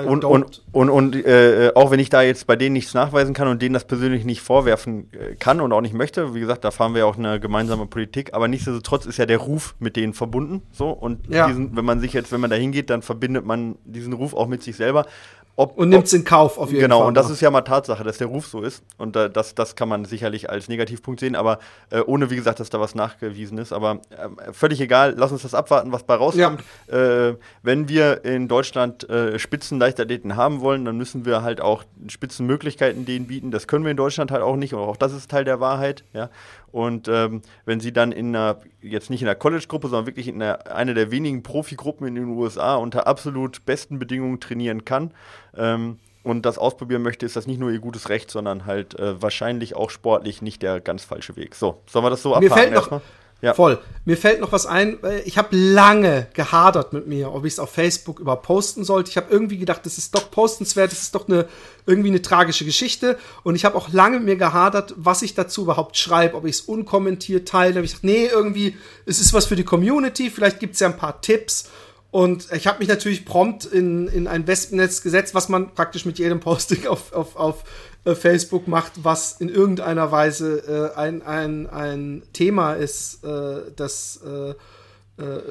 [0.06, 3.48] und, und, und, und äh, auch wenn ich da jetzt bei denen nichts nachweisen kann
[3.48, 5.10] und denen das persönlich nicht vorwerfen
[5.40, 8.48] kann und auch nicht möchte, wie gesagt, da fahren wir auch eine gemeinsame Politik, aber
[8.48, 12.42] nichtsdestotrotz ist ja der Ruf mit denen verbunden, so und wenn man sich jetzt, wenn
[12.42, 15.06] man da hingeht, dann verbindet man diesen Ruf auch mit sich selber
[15.56, 17.00] ob, und nimmt es in Kauf auf jeden genau, Fall.
[17.00, 18.82] Genau, und das ist ja mal Tatsache, dass der Ruf so ist.
[18.98, 21.60] Und äh, das, das kann man sicherlich als Negativpunkt sehen, aber
[21.90, 23.74] äh, ohne, wie gesagt, dass da was nachgewiesen ist.
[23.74, 26.64] Aber äh, völlig egal, lass uns das abwarten, was bei rauskommt.
[26.90, 27.28] Ja.
[27.28, 33.06] Äh, wenn wir in Deutschland äh, Spitzenleichtathleten haben wollen, dann müssen wir halt auch Spitzenmöglichkeiten
[33.06, 33.52] denen bieten.
[33.52, 34.74] Das können wir in Deutschland halt auch nicht.
[34.74, 36.06] Und auch das ist Teil der Wahrheit.
[36.14, 36.30] Ja?
[36.72, 40.42] Und ähm, wenn sie dann in einer, jetzt nicht in einer College-Gruppe, sondern wirklich in
[40.42, 45.12] einer, einer der wenigen Profigruppen in den USA unter absolut besten Bedingungen trainieren kann
[45.58, 49.22] ähm, und das ausprobieren möchte, ist das nicht nur ihr gutes Recht, sondern halt äh,
[49.22, 51.56] wahrscheinlich auch sportlich nicht der ganz falsche Weg.
[51.56, 53.02] So, sollen wir das so abhaken Mir fällt noch?
[53.42, 53.54] Ja.
[53.54, 53.80] Voll.
[54.04, 54.98] Mir fällt noch was ein.
[55.24, 59.10] Ich habe lange gehadert mit mir, ob ich es auf Facebook über posten sollte.
[59.10, 61.48] Ich habe irgendwie gedacht, das ist doch postenswert, das ist doch eine
[61.86, 63.18] irgendwie eine tragische Geschichte.
[63.44, 66.56] Und ich habe auch lange mit mir gehadert, was ich dazu überhaupt schreibe, ob ich
[66.56, 67.76] es unkommentiert teile.
[67.76, 70.82] Da habe ich gedacht, nee, irgendwie, es ist was für die Community, vielleicht gibt es
[70.82, 71.70] ja ein paar Tipps.
[72.12, 76.18] Und ich habe mich natürlich prompt in, in ein Wespennetz gesetzt, was man praktisch mit
[76.18, 77.64] jedem Posting auf, auf, auf
[78.04, 84.22] äh, Facebook macht, was in irgendeiner Weise äh, ein, ein, ein Thema ist, äh, das
[84.26, 84.52] äh,
[85.22, 85.42] äh,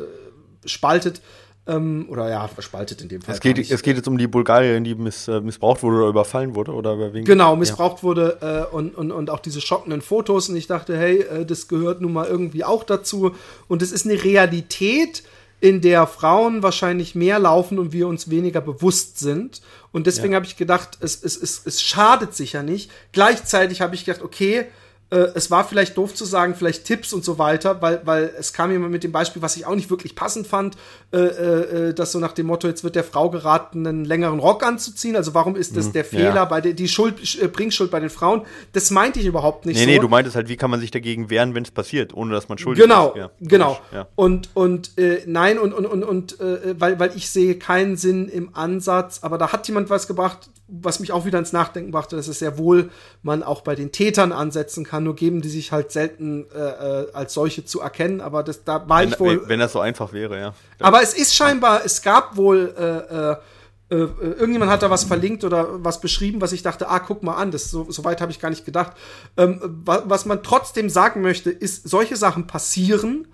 [0.65, 1.23] spaltet.
[1.69, 3.35] Ähm, oder ja, verspaltet in dem Fall.
[3.35, 6.55] Es geht, es geht jetzt um die Bulgarierin, die miss, äh, missbraucht wurde oder überfallen
[6.55, 7.25] wurde oder wen?
[7.27, 8.03] Genau, missbraucht ja.
[8.03, 10.49] wurde äh, und, und, und auch diese schockenden Fotos.
[10.49, 13.33] Und ich dachte, hey, äh, das gehört nun mal irgendwie auch dazu.
[13.69, 15.23] Und es ist eine Realität,
[15.61, 19.61] in der Frauen wahrscheinlich mehr laufen und wir uns weniger bewusst sind.
[19.91, 20.37] Und deswegen ja.
[20.37, 22.91] habe ich gedacht, es, es, es, es schadet sicher nicht.
[23.13, 24.67] Gleichzeitig habe ich gedacht, okay,
[25.11, 28.71] es war vielleicht doof zu sagen, vielleicht Tipps und so weiter, weil, weil es kam
[28.71, 30.77] jemand mit dem Beispiel, was ich auch nicht wirklich passend fand,
[31.13, 34.63] äh, äh, dass so nach dem Motto, jetzt wird der Frau geraten, einen längeren Rock
[34.63, 35.17] anzuziehen.
[35.17, 36.45] Also warum ist das mhm, der Fehler ja.
[36.45, 38.43] bei der, die Schuld, äh, Bringschuld bei den Frauen?
[38.75, 39.91] Das meinte ich überhaupt nicht nee, so.
[39.91, 42.51] Nee, du meintest halt, wie kann man sich dagegen wehren, wenn es passiert, ohne dass
[42.51, 43.17] man schuldig genau, ist.
[43.17, 44.09] Ja, genau, ja.
[44.15, 48.29] Und, und äh, nein, und, und, und, und äh, weil, weil ich sehe keinen Sinn
[48.29, 52.15] im Ansatz, aber da hat jemand was gebracht, was mich auch wieder ins Nachdenken brachte,
[52.15, 52.91] dass es sehr wohl
[53.23, 57.13] man auch bei den Tätern ansetzen kann, nur geben die sich halt selten äh, äh,
[57.13, 59.49] als solche zu erkennen, aber das, da war wenn, ich wohl.
[59.49, 60.55] Wenn, das so einfach wäre, ja.
[60.81, 63.37] Aber es ist scheinbar, es gab wohl, äh, äh,
[63.91, 67.37] äh, irgendjemand hat da was verlinkt oder was beschrieben, was ich dachte, ah, guck mal
[67.37, 68.93] an, das so, so weit habe ich gar nicht gedacht.
[69.37, 73.27] Ähm, was man trotzdem sagen möchte, ist, solche Sachen passieren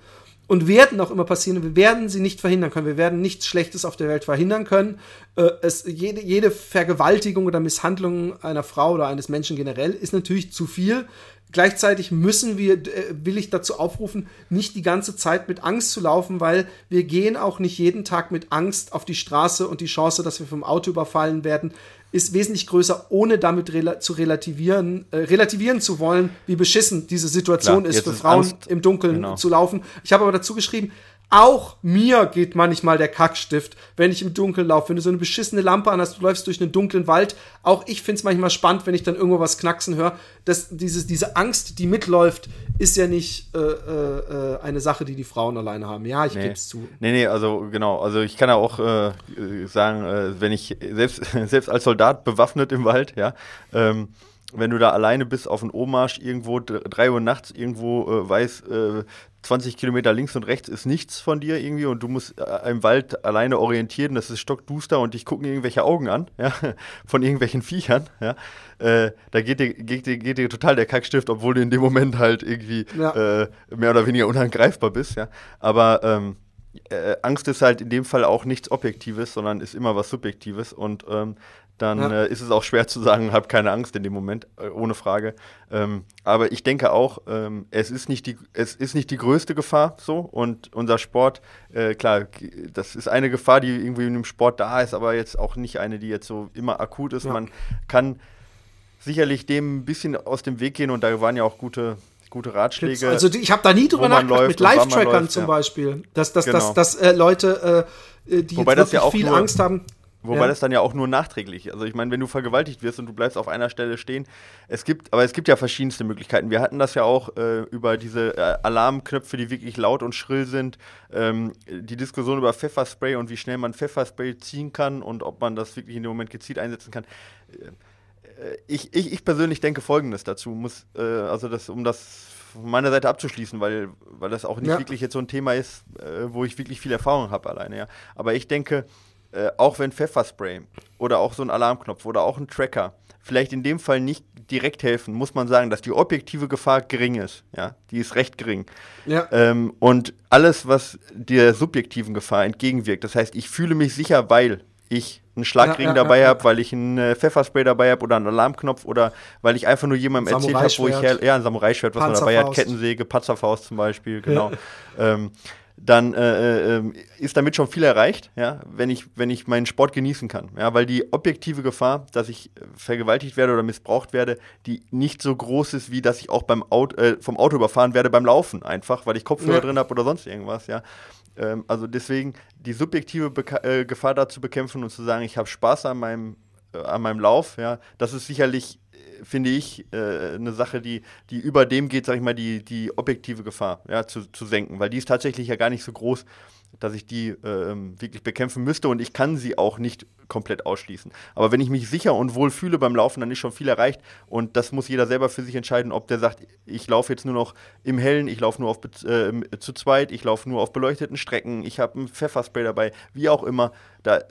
[0.47, 1.63] und werden auch immer passieren.
[1.63, 2.87] Wir werden sie nicht verhindern können.
[2.87, 5.01] Wir werden nichts Schlechtes auf der Welt verhindern können.
[5.37, 10.53] Äh, es, jede, jede Vergewaltigung oder Misshandlung einer Frau oder eines Menschen generell ist natürlich
[10.53, 11.07] zu viel.
[11.55, 16.01] Gleichzeitig müssen wir, äh, will ich dazu aufrufen, nicht die ganze Zeit mit Angst zu
[16.01, 19.87] laufen, weil wir gehen auch nicht jeden Tag mit Angst auf die Straße und die
[19.87, 21.73] Chance, dass wir vom Auto überfallen werden,
[22.11, 27.29] ist wesentlich größer, ohne damit rela zu relativieren, äh, relativieren zu wollen, wie beschissen diese
[27.29, 28.67] Situation Klar, ist für ist Frauen Angst.
[28.67, 29.37] im Dunkeln genau.
[29.37, 29.83] zu laufen.
[30.03, 30.91] Ich habe aber dazu geschrieben,
[31.31, 34.91] auch mir geht manchmal der Kackstift, wenn ich im Dunkeln laufe.
[34.91, 37.35] Wenn du so eine beschissene Lampe an hast, du läufst durch einen dunklen Wald.
[37.63, 40.17] Auch ich finde es manchmal spannend, wenn ich dann irgendwo was knacksen höre.
[40.45, 45.25] Das, dieses, diese Angst, die mitläuft, ist ja nicht äh, äh, eine Sache, die die
[45.25, 46.07] Frauen alleine haben.
[46.07, 46.43] Ja, ich nee.
[46.43, 46.89] gebe es zu.
[47.01, 48.01] Nee, nee, also genau.
[48.01, 49.13] Also ich kann ja auch äh,
[49.67, 53.35] sagen, äh, wenn ich selbst, selbst als Soldat bewaffnet im Wald, ja,
[53.73, 54.09] ähm,
[54.57, 58.61] wenn du da alleine bist auf einem Omarsch irgendwo, drei Uhr nachts irgendwo äh, weiß,
[58.63, 59.05] äh,
[59.43, 62.83] 20 Kilometer links und rechts ist nichts von dir irgendwie und du musst äh, im
[62.83, 66.53] Wald alleine orientieren, das ist stockduster und dich gucken irgendwelche Augen an, ja,
[67.05, 68.37] von irgendwelchen Viechern, ja.
[68.79, 71.81] Äh, da geht dir, geht, dir, geht dir total der Kackstift, obwohl du in dem
[71.81, 73.43] Moment halt irgendwie ja.
[73.43, 75.29] äh, mehr oder weniger unangreifbar bist, ja.
[75.61, 76.37] Aber ähm,
[76.91, 80.73] äh, Angst ist halt in dem Fall auch nichts Objektives, sondern ist immer was Subjektives
[80.73, 81.37] und ähm,
[81.79, 82.23] dann ja.
[82.23, 84.95] äh, ist es auch schwer zu sagen, hab keine Angst in dem Moment, äh, ohne
[84.95, 85.35] Frage.
[85.71, 89.55] Ähm, aber ich denke auch, ähm, es, ist nicht die, es ist nicht die größte
[89.55, 91.41] Gefahr so und unser Sport,
[91.73, 92.27] äh, klar,
[92.73, 95.81] das ist eine Gefahr, die irgendwie in dem Sport da ist, aber jetzt auch nicht
[95.81, 97.25] eine, die jetzt so immer akut ist.
[97.25, 97.33] Ja.
[97.33, 97.51] Man
[97.89, 98.21] kann
[99.01, 101.97] sicherlich dem ein bisschen aus dem Weg gehen und da waren ja auch gute
[102.31, 103.09] gute Ratschläge.
[103.09, 105.47] Also ich habe da nie drüber nachgedacht, mit Live-Trackern zum ja.
[105.47, 106.59] Beispiel, dass, dass, genau.
[106.59, 107.87] dass, dass äh, Leute,
[108.27, 109.85] äh, die Wobei jetzt wirklich ja viel Angst haben,
[110.25, 110.47] Wobei ja.
[110.49, 111.73] das dann ja auch nur nachträglich.
[111.73, 114.27] Also ich meine, wenn du vergewaltigt wirst und du bleibst auf einer Stelle stehen,
[114.69, 116.51] es gibt, aber es gibt ja verschiedenste Möglichkeiten.
[116.51, 120.47] Wir hatten das ja auch äh, über diese äh, Alarmknöpfe, die wirklich laut und schrill
[120.47, 120.79] sind.
[121.13, 125.57] Ähm, die Diskussion über Pfefferspray und wie schnell man Pfefferspray ziehen kann und ob man
[125.57, 127.05] das wirklich in dem Moment gezielt einsetzen kann.
[127.05, 132.71] Äh, ich, ich, ich persönlich denke Folgendes dazu, muss, äh, also das, um das von
[132.71, 134.79] meiner Seite abzuschließen, weil, weil das auch nicht ja.
[134.79, 137.77] wirklich jetzt so ein Thema ist, äh, wo ich wirklich viel Erfahrung habe alleine.
[137.77, 137.89] Ja.
[138.15, 138.87] Aber ich denke,
[139.35, 140.63] äh, auch wenn Pfefferspray
[140.99, 142.95] oder auch so ein Alarmknopf oder auch ein Tracker
[143.25, 147.15] vielleicht in dem Fall nicht direkt helfen, muss man sagen, dass die objektive Gefahr gering
[147.15, 147.43] ist.
[147.57, 148.67] Ja, die ist recht gering.
[149.07, 149.27] Ja.
[149.33, 154.63] Ähm, und alles, was der subjektiven Gefahr entgegenwirkt, das heißt, ich fühle mich sicher, weil
[154.91, 158.05] ich einen Schlagring ja, ja, dabei ja, habe, weil ich einen äh, Pfefferspray dabei habe
[158.05, 161.35] oder einen Alarmknopf oder weil ich einfach nur jemandem erzählt habe, wo ich her, ja,
[161.35, 164.53] ein Samurai-Schwert, was man dabei hat, Kettensäge, Panzerfaust zum Beispiel, genau.
[164.99, 165.33] ähm,
[165.77, 169.93] dann äh, äh, ist damit schon viel erreicht, ja, wenn ich, wenn ich meinen Sport
[169.93, 170.51] genießen kann.
[170.57, 175.35] Ja, weil die objektive Gefahr, dass ich vergewaltigt werde oder missbraucht werde, die nicht so
[175.35, 178.63] groß ist, wie dass ich auch beim Auto, äh, vom Auto überfahren werde beim Laufen,
[178.63, 179.61] einfach, weil ich Kopfhörer ja.
[179.61, 180.83] drin habe oder sonst irgendwas, ja.
[181.37, 185.49] Ähm, also deswegen die subjektive Beka äh, Gefahr dazu bekämpfen und zu sagen, ich habe
[185.49, 186.37] Spaß an meinem,
[186.73, 188.79] äh, an meinem Lauf, ja, das ist sicherlich
[189.23, 192.97] finde ich, äh, eine Sache, die, die über dem geht, sag ich mal, die, die
[192.97, 196.25] objektive Gefahr ja, zu, zu senken, weil die ist tatsächlich ja gar nicht so groß,
[196.81, 201.13] dass ich die äh, wirklich bekämpfen müsste und ich kann sie auch nicht komplett ausschließen.
[201.35, 204.01] Aber wenn ich mich sicher und wohl fühle beim Laufen, dann ist schon viel erreicht
[204.27, 207.35] und das muss jeder selber für sich entscheiden, ob der sagt, ich laufe jetzt nur
[207.35, 211.17] noch im Hellen, ich laufe nur auf, äh, zu zweit, ich laufe nur auf beleuchteten
[211.17, 213.73] Strecken, ich habe ein Pfefferspray dabei, wie auch immer
[214.05, 214.23] da, äh,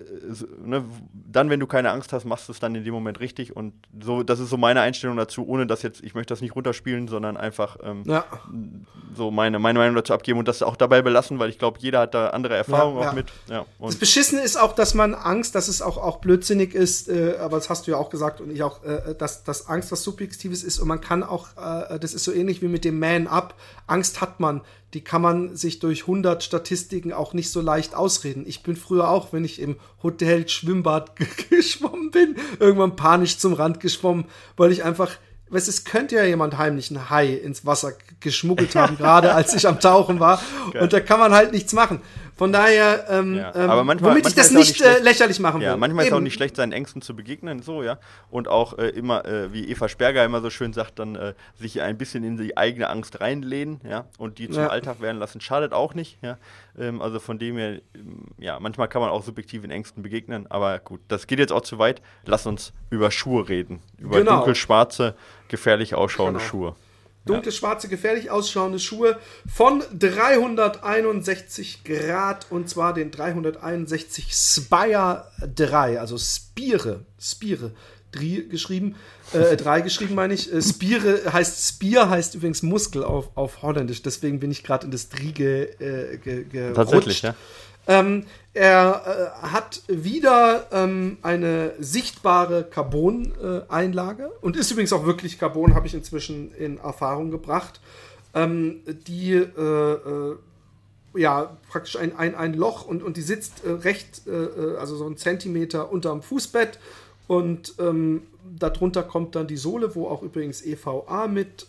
[0.64, 3.56] ne, dann, wenn du keine Angst hast, machst du es dann in dem Moment richtig.
[3.56, 6.56] Und so, das ist so meine Einstellung dazu, ohne dass jetzt, ich möchte das nicht
[6.56, 8.24] runterspielen, sondern einfach ähm, ja.
[9.16, 12.02] so meine, meine Meinung dazu abgeben und das auch dabei belassen, weil ich glaube, jeder
[12.02, 13.32] hat da andere Erfahrungen ja, auch mit.
[13.80, 17.58] Das Beschissene ist auch, dass man Angst, dass es auch, auch blödsinnig ist, äh, aber
[17.58, 20.64] das hast du ja auch gesagt und ich auch, äh, dass, dass Angst was Subjektives
[20.64, 23.56] ist und man kann auch, äh, das ist so ähnlich wie mit dem Man-Up,
[23.88, 24.62] Angst hat man
[24.94, 28.44] die kann man sich durch 100 Statistiken auch nicht so leicht ausreden.
[28.48, 31.16] Ich bin früher auch, wenn ich im Hotel Schwimmbad
[31.50, 34.26] geschwommen bin, irgendwann panisch zum Rand geschwommen,
[34.56, 35.18] weil ich einfach
[35.54, 39.68] weißt, es könnte ja jemand heimlich einen Hai ins Wasser geschmuggelt haben, gerade als ich
[39.68, 40.42] am Tauchen war.
[40.72, 40.82] Geil.
[40.82, 42.02] Und da kann man halt nichts machen.
[42.36, 43.54] Von daher, ähm, ja.
[43.56, 45.68] Ähm, aber manchmal, womit manchmal ich das nicht, äh, lächerlich machen will.
[45.68, 46.08] Ja, manchmal Eben.
[46.08, 48.00] ist es auch nicht schlecht, seinen Ängsten zu begegnen, so, ja.
[48.32, 51.82] Und auch äh, immer, äh, wie Eva Sperger immer so schön sagt, dann äh, sich
[51.82, 54.70] ein bisschen in die eigene Angst reinlehnen, ja, und die zum ja.
[54.70, 56.38] Alltag werden lassen, schadet auch nicht, ja.
[56.78, 57.82] Ähm, also von dem her,
[58.40, 61.62] ja, manchmal kann man auch subjektiv in Ängsten begegnen, aber gut, das geht jetzt auch
[61.62, 62.02] zu weit.
[62.26, 63.80] Lass uns über Schuhe reden.
[64.00, 64.38] Über genau.
[64.38, 65.16] dunkelschwarze,
[65.50, 66.50] gefährlich ausschauende genau.
[66.50, 66.76] Schuhe.
[67.26, 76.18] Dunkle, schwarze, gefährlich ausschauende Schuhe von 361 Grad und zwar den 361 Spire 3, also
[76.18, 77.72] Spire, Spire,
[78.12, 78.96] 3 geschrieben,
[79.34, 80.52] äh, 3 geschrieben meine ich.
[80.52, 84.92] Äh, Spire heißt, Spear heißt übrigens Muskel auf, auf Holländisch, deswegen bin ich gerade in
[84.92, 86.76] das 3 ge, äh, ge, gerutscht.
[86.76, 87.36] Tatsächlich, ja.
[87.88, 95.40] Ähm, er äh, hat wieder ähm, eine sichtbare Carbon-Einlage äh, und ist übrigens auch wirklich
[95.40, 97.82] Carbon, habe ich inzwischen in Erfahrung gebracht,
[98.36, 100.36] ähm, die äh, äh
[101.16, 105.06] ja praktisch ein, ein, ein Loch und, und die sitzt äh, recht, äh, also so
[105.06, 106.80] ein Zentimeter unterm Fußbett
[107.28, 108.24] und ähm,
[108.58, 111.68] darunter kommt dann die Sohle, wo auch übrigens EVA mit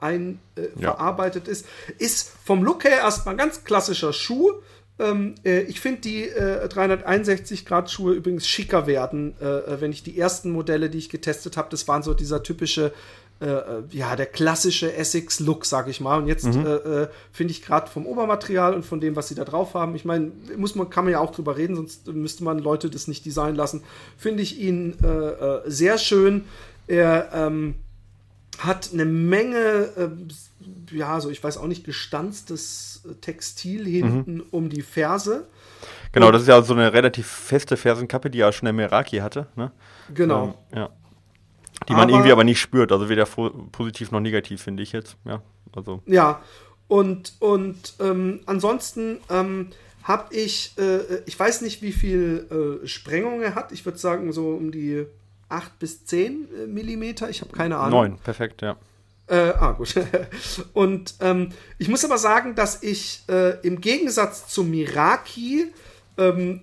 [0.00, 0.92] ein ja.
[0.92, 1.66] verarbeitet ist.
[1.98, 4.52] Ist vom Look her erstmal ein ganz klassischer Schuh
[4.98, 9.92] ähm, äh, ich finde die äh, 361 Grad Schuhe übrigens schicker werden, äh, äh, wenn
[9.92, 12.92] ich die ersten Modelle, die ich getestet habe, das waren so dieser typische
[13.40, 16.18] äh, äh, ja, der klassische Essex-Look, sag ich mal.
[16.18, 17.06] Und jetzt mhm.
[17.30, 20.32] finde ich gerade vom Obermaterial und von dem, was sie da drauf haben, ich meine,
[20.56, 23.54] muss man, kann man ja auch drüber reden, sonst müsste man Leute das nicht designen
[23.54, 23.84] lassen.
[24.16, 24.96] Finde ich ihn
[25.66, 26.46] sehr schön.
[26.88, 27.76] Er ähm,
[28.58, 34.46] hat eine Menge, äh, ja, so ich weiß auch nicht, gestanztes Textil hinten mhm.
[34.50, 35.48] um die Ferse.
[36.12, 39.18] Genau, Und, das ist ja so eine relativ feste Fersenkappe, die ja schon der Meraki
[39.18, 39.46] hatte.
[39.56, 39.70] Ne?
[40.12, 40.58] Genau.
[40.72, 40.90] Ähm, ja.
[41.88, 45.16] Die man aber, irgendwie aber nicht spürt, also weder positiv noch negativ, finde ich jetzt.
[45.24, 45.42] Ja,
[45.76, 46.02] also.
[46.06, 46.42] Ja,
[46.88, 49.68] und, und ähm, ansonsten ähm,
[50.02, 53.70] habe ich, äh, ich weiß nicht, wie viel äh, Sprengung er hat.
[53.70, 55.06] Ich würde sagen, so um die
[55.48, 57.28] 8 bis 10 äh, Millimeter.
[57.30, 58.00] Ich habe keine Ahnung.
[58.00, 58.76] 9, perfekt, ja.
[59.28, 59.94] Äh, ah, gut.
[60.72, 65.72] Und ähm, ich muss aber sagen, dass ich äh, im Gegensatz zu Miraki
[66.16, 66.62] ähm,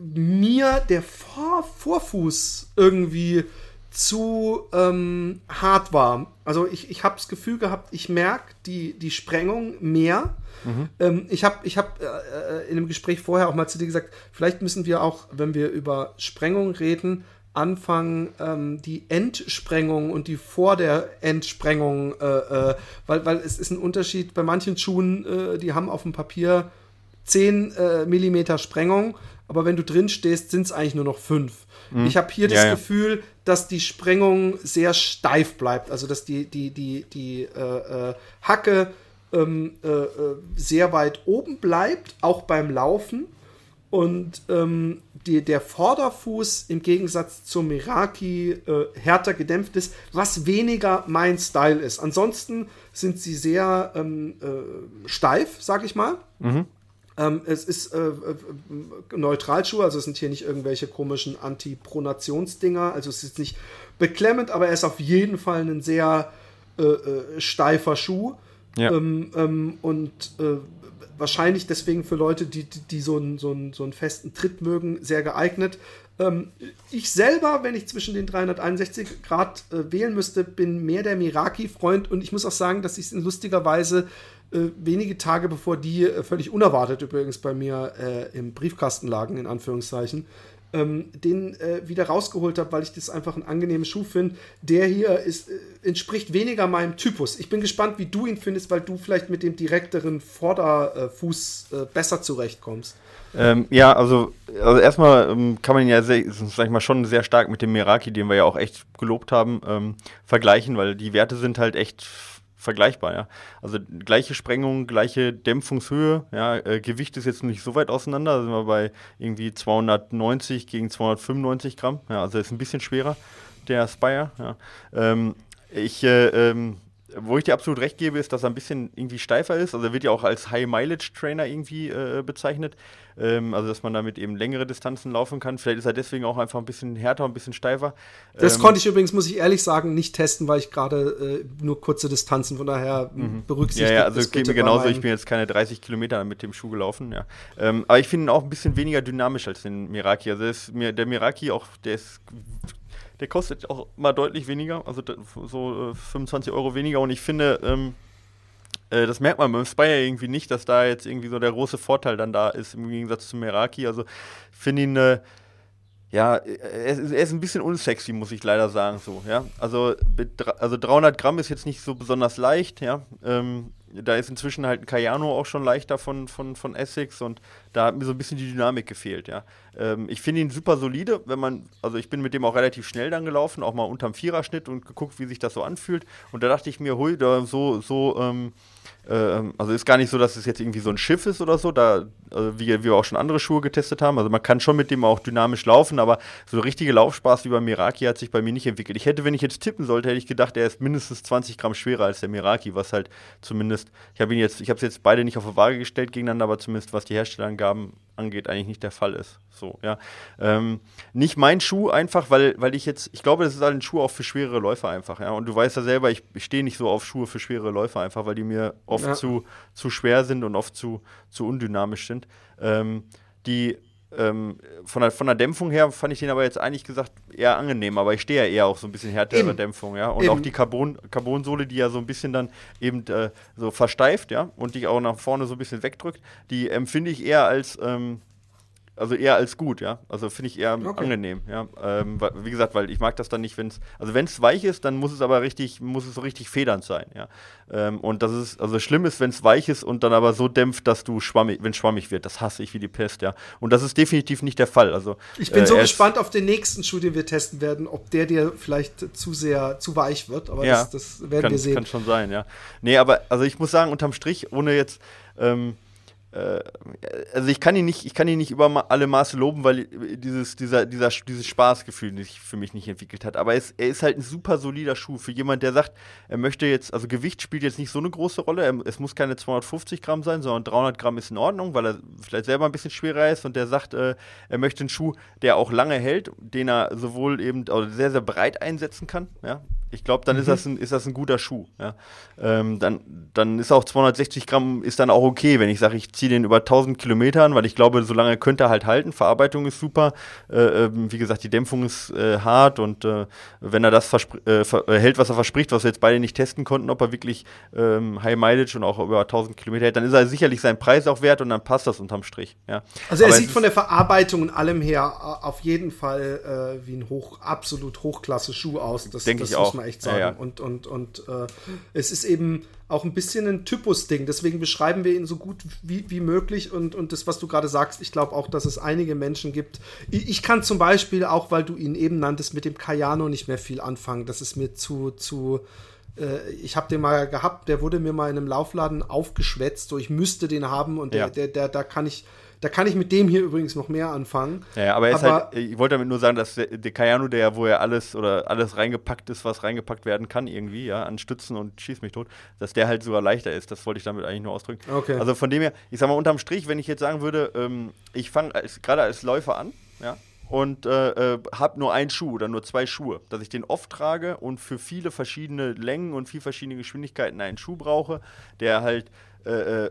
[0.00, 3.44] mir der Vor Vorfuß irgendwie
[3.90, 6.32] zu ähm, hart war.
[6.44, 10.34] Also ich, ich habe das Gefühl gehabt, ich merke die, die Sprengung mehr.
[10.64, 10.88] Mhm.
[10.98, 13.86] Ähm, ich habe ich hab, äh, äh, in einem Gespräch vorher auch mal zu dir
[13.86, 20.28] gesagt, vielleicht müssen wir auch, wenn wir über Sprengung reden, anfangen, ähm, die Endsprengung und
[20.28, 22.74] die vor der Endsprengung, äh, äh,
[23.06, 26.70] weil, weil es ist ein Unterschied bei manchen Schuhen, äh, die haben auf dem Papier
[27.24, 29.16] 10 äh, Millimeter Sprengung,
[29.48, 31.52] aber wenn du drin stehst, sind es eigentlich nur noch 5.
[31.90, 32.06] Mhm.
[32.06, 32.70] Ich habe hier ja, das ja.
[32.70, 38.14] Gefühl, dass die Sprengung sehr steif bleibt, also dass die, die, die, die äh, äh,
[38.40, 38.88] Hacke
[39.34, 39.72] ähm,
[40.56, 43.28] sehr weit oben bleibt, auch beim Laufen
[43.92, 51.04] und ähm, die, der Vorderfuß im Gegensatz zum Meraki äh, härter gedämpft ist, was weniger
[51.08, 51.98] mein Style ist.
[51.98, 56.16] Ansonsten sind sie sehr ähm, äh, steif, sag ich mal.
[56.38, 56.64] Mhm.
[57.18, 58.12] Ähm, es ist äh, äh
[59.14, 63.58] Neutralschuhe, also es sind hier nicht irgendwelche komischen Antipronationsdinger, also es ist nicht
[63.98, 66.32] beklemmend, aber er ist auf jeden Fall ein sehr
[66.78, 68.36] äh, äh, steifer Schuh.
[68.78, 68.90] Ja.
[68.90, 70.32] Ähm, ähm, und
[71.22, 74.60] wahrscheinlich deswegen für Leute, die, die, die so, einen, so, einen, so einen festen Tritt
[74.60, 75.78] mögen, sehr geeignet.
[76.18, 76.50] Ähm,
[76.90, 82.10] ich selber, wenn ich zwischen den 361 Grad äh, wählen müsste, bin mehr der Miraki-Freund
[82.10, 84.08] und ich muss auch sagen, dass ich es in lustiger Weise
[84.52, 89.38] äh, wenige Tage bevor die äh, völlig unerwartet übrigens bei mir äh, im Briefkasten lagen,
[89.38, 90.26] in Anführungszeichen,
[90.72, 94.36] ähm, den äh, wieder rausgeholt habe, weil ich das einfach ein angenehmer Schuh finde.
[94.62, 97.38] Der hier ist, äh, entspricht weniger meinem Typus.
[97.38, 101.76] Ich bin gespannt, wie du ihn findest, weil du vielleicht mit dem direkteren Vorderfuß äh,
[101.92, 102.96] besser zurechtkommst.
[103.34, 107.22] Ähm, ja, also, also erstmal ähm, kann man ja, sehr, sag ich mal, schon sehr
[107.22, 109.94] stark mit dem Meraki, den wir ja auch echt gelobt haben, ähm,
[110.26, 112.06] vergleichen, weil die Werte sind halt echt
[112.62, 113.28] vergleichbar, ja.
[113.60, 116.56] Also gleiche Sprengung, gleiche Dämpfungshöhe, ja.
[116.56, 120.88] Äh, Gewicht ist jetzt nicht so weit auseinander, da sind wir bei irgendwie 290 gegen
[120.88, 123.16] 295 Gramm, ja, also ist ein bisschen schwerer,
[123.68, 124.56] der Spire, ja.
[124.92, 125.34] Ähm,
[125.70, 126.76] ich, äh, ähm,
[127.18, 129.74] wo ich dir absolut recht gebe, ist, dass er ein bisschen irgendwie steifer ist.
[129.74, 132.76] Also er wird ja auch als High-Mileage-Trainer irgendwie äh, bezeichnet.
[133.18, 135.58] Ähm, also dass man damit eben längere Distanzen laufen kann.
[135.58, 137.94] Vielleicht ist er deswegen auch einfach ein bisschen härter, ein bisschen steifer.
[138.34, 141.62] Das ähm, konnte ich übrigens, muss ich ehrlich sagen, nicht testen, weil ich gerade äh,
[141.62, 143.44] nur kurze Distanzen, von daher mhm.
[143.46, 143.90] berücksichtigt.
[143.90, 144.86] Ja, ja, also es geht mir genauso.
[144.86, 147.12] Ich bin jetzt keine 30 Kilometer mit dem Schuh gelaufen.
[147.12, 147.26] Ja.
[147.58, 150.30] Ähm, aber ich finde ihn auch ein bisschen weniger dynamisch als den Miraki.
[150.30, 152.20] Also ist der Miraki auch, der ist
[153.22, 155.00] der kostet auch mal deutlich weniger, also
[155.46, 156.98] so äh, 25 Euro weniger.
[156.98, 157.94] Und ich finde, ähm,
[158.90, 161.78] äh, das merkt man beim Spire irgendwie nicht, dass da jetzt irgendwie so der große
[161.78, 163.86] Vorteil dann da ist im Gegensatz zu Meraki.
[163.86, 164.04] Also
[164.50, 165.20] finde ihn, äh,
[166.10, 169.44] ja, er ist, er ist, ein bisschen unsexy, muss ich leider sagen, so, ja.
[169.60, 169.94] Also,
[170.58, 173.02] also 300 Gramm ist jetzt nicht so besonders leicht, ja.
[173.24, 177.40] Ähm, da ist inzwischen halt ein Cayano auch schon leichter von, von, von Essex und
[177.72, 179.44] da hat mir so ein bisschen die Dynamik gefehlt, ja.
[179.76, 182.86] Ähm, ich finde ihn super solide, wenn man, also ich bin mit dem auch relativ
[182.88, 186.04] schnell dann gelaufen, auch mal unterm Viererschnitt und geguckt, wie sich das so anfühlt.
[186.32, 188.52] Und da dachte ich mir, hui, da so, so, ähm,
[189.08, 191.72] also ist gar nicht so, dass es jetzt irgendwie so ein Schiff ist oder so,
[191.72, 194.16] da, also wie, wie wir auch schon andere Schuhe getestet haben.
[194.18, 197.64] Also man kann schon mit dem auch dynamisch laufen, aber so richtige Laufspaß wie beim
[197.64, 198.96] Miraki hat sich bei mir nicht entwickelt.
[198.96, 201.74] Ich hätte, wenn ich jetzt tippen sollte, hätte ich gedacht, er ist mindestens 20 Gramm
[201.74, 203.10] schwerer als der Miraki, was halt
[203.40, 206.12] zumindest, ich habe ihn jetzt, ich habe es jetzt beide nicht auf die Waage gestellt
[206.12, 209.38] gegeneinander, aber zumindest was die Herstellerangaben angeht, eigentlich nicht der Fall ist.
[209.50, 209.98] So, ja.
[210.38, 210.80] Ähm,
[211.12, 214.00] nicht mein Schuh einfach, weil, weil ich jetzt, ich glaube, das ist halt ein Schuh
[214.00, 215.30] auch für schwerere Läufer einfach, ja.
[215.30, 218.00] Und du weißt ja selber, ich, ich stehe nicht so auf Schuhe für schwere Läufer
[218.00, 219.14] einfach, weil die mir oft ja.
[219.14, 222.28] zu, zu schwer sind und oft zu, zu undynamisch sind.
[222.60, 223.04] Ähm,
[223.46, 223.78] die
[224.16, 227.56] ähm, von, der, von der Dämpfung her fand ich den aber jetzt eigentlich gesagt eher
[227.56, 229.56] angenehm, aber ich stehe ja eher auf so ein bisschen härtere eben.
[229.56, 230.08] Dämpfung, ja.
[230.08, 230.32] Und eben.
[230.32, 232.50] auch die Carbon, Carbonsohle, die ja so ein bisschen dann
[232.80, 236.68] eben äh, so versteift, ja, und die auch nach vorne so ein bisschen wegdrückt, die
[236.68, 238.20] empfinde ich eher als ähm,
[238.94, 240.00] also eher als gut, ja.
[240.08, 241.04] Also finde ich eher okay.
[241.04, 241.66] angenehm, ja.
[241.82, 244.64] Ähm, wie gesagt, weil ich mag das dann nicht, wenn es, also wenn es weich
[244.64, 247.28] ist, dann muss es aber richtig, muss es so richtig federnd sein, ja.
[247.70, 250.46] Ähm, und das ist, also schlimm ist, wenn es weich ist und dann aber so
[250.46, 253.34] dämpft, dass du schwammig, wenn schwammig wird, das hasse ich wie die Pest, ja.
[253.60, 254.92] Und das ist definitiv nicht der Fall.
[254.92, 258.10] Also ich bin äh, so gespannt auf den nächsten Schuh, den wir testen werden, ob
[258.10, 261.58] der dir vielleicht zu sehr zu weich wird, aber ja, das, das werden kann, wir
[261.58, 261.74] sehen.
[261.74, 262.44] Kann schon sein, ja.
[262.82, 265.00] Nee, aber also ich muss sagen, unterm Strich, ohne jetzt
[265.38, 265.74] ähm, äh,
[266.32, 270.56] also ich kann ihn nicht, ich kann ihn nicht über alle Maße loben, weil dieses,
[270.56, 273.36] dieser, dieser, dieses Spaßgefühl sich für mich nicht entwickelt hat.
[273.36, 275.92] Aber es, er ist halt ein super solider Schuh für jemand, der sagt,
[276.28, 278.64] er möchte jetzt, also Gewicht spielt jetzt nicht so eine große Rolle.
[278.64, 281.98] Er, es muss keine 250 Gramm sein, sondern 300 Gramm ist in Ordnung, weil er
[282.22, 284.14] vielleicht selber ein bisschen schwerer ist und der sagt, äh,
[284.48, 288.22] er möchte einen Schuh, der auch lange hält, den er sowohl eben also sehr, sehr
[288.22, 289.28] breit einsetzen kann.
[289.42, 289.60] Ja?
[289.92, 290.42] Ich glaube, dann mhm.
[290.42, 291.66] ist, das ein, ist das ein guter Schuh.
[291.78, 291.94] Ja?
[292.40, 293.00] Ähm, dann,
[293.34, 296.44] dann ist auch 260 Gramm ist dann auch okay, wenn ich sage, ich ziehe den
[296.44, 299.12] über 1000 Kilometern, weil ich glaube, so lange könnte er halt halten.
[299.12, 300.14] Verarbeitung ist super.
[300.50, 303.26] Äh, ähm, wie gesagt, die Dämpfung ist äh, hart und äh,
[303.60, 304.10] wenn er das
[304.46, 304.64] äh, äh,
[304.98, 307.44] hält, was er verspricht, was wir jetzt beide nicht testen konnten, ob er wirklich
[307.76, 311.06] ähm, High Mileage und auch über 1000 Kilometer hält, dann ist er sicherlich seinen Preis
[311.06, 312.56] auch wert und dann passt das unterm Strich.
[312.66, 312.82] Ja?
[313.10, 316.96] Also er Aber sieht von der Verarbeitung und allem her auf jeden Fall äh, wie
[316.96, 319.08] ein hoch, absolut Hochklasse Schuh aus.
[319.10, 320.18] Das denke ich auch man echt sagen.
[320.18, 320.36] Ja, ja.
[320.36, 321.46] Und, und, und äh,
[321.92, 324.26] es ist eben auch ein bisschen ein Typus-Ding.
[324.26, 326.72] Deswegen beschreiben wir ihn so gut wie, wie möglich.
[326.72, 329.80] Und, und das, was du gerade sagst, ich glaube auch, dass es einige Menschen gibt.
[330.10, 333.48] Ich, ich, kann zum Beispiel, auch weil du ihn eben nanntest, mit dem Kayano nicht
[333.48, 334.26] mehr viel anfangen.
[334.26, 335.60] Das ist mir zu, zu
[336.16, 339.98] äh, ich habe den mal gehabt, der wurde mir mal in einem Laufladen aufgeschwätzt, so
[339.98, 341.30] ich müsste den haben und der, ja.
[341.30, 342.24] der, der, da kann ich
[342.62, 344.64] da kann ich mit dem hier übrigens noch mehr anfangen.
[344.76, 347.66] Ja, aber, aber halt, ich wollte damit nur sagen, dass der, der Kayano, der, wo
[347.66, 351.80] ja alles oder alles reingepackt ist, was reingepackt werden kann, irgendwie, ja, an Stützen und
[351.80, 352.28] schieß mich tot,
[352.60, 353.72] dass der halt sogar leichter ist.
[353.72, 354.80] Das wollte ich damit eigentlich nur ausdrücken.
[354.90, 355.16] Okay.
[355.16, 357.90] Also von dem her, ich sag mal, unterm Strich, wenn ich jetzt sagen würde, ähm,
[358.14, 360.16] ich fange gerade als Läufer an, ja,
[360.48, 363.90] und äh, äh, habe nur einen Schuh oder nur zwei Schuhe, dass ich den oft
[363.90, 368.20] trage und für viele verschiedene Längen und viele verschiedene Geschwindigkeiten einen Schuh brauche,
[368.60, 369.10] der halt
[369.44, 369.90] äh, äh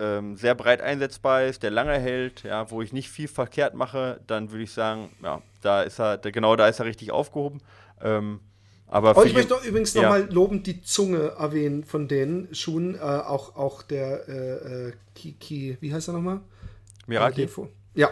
[0.00, 4.20] ähm, sehr breit einsetzbar ist, der lange hält, ja, wo ich nicht viel verkehrt mache,
[4.26, 7.60] dann würde ich sagen, ja, da ist er, genau da ist er richtig aufgehoben.
[8.00, 8.40] Ähm,
[8.86, 10.02] aber oh, ich möchte doch übrigens ja.
[10.02, 15.76] nochmal lobend die Zunge erwähnen von den Schuhen, äh, auch, auch der äh, äh Kiki,
[15.80, 16.40] wie heißt er nochmal?
[17.06, 17.48] Miraki.
[17.94, 18.10] Ja,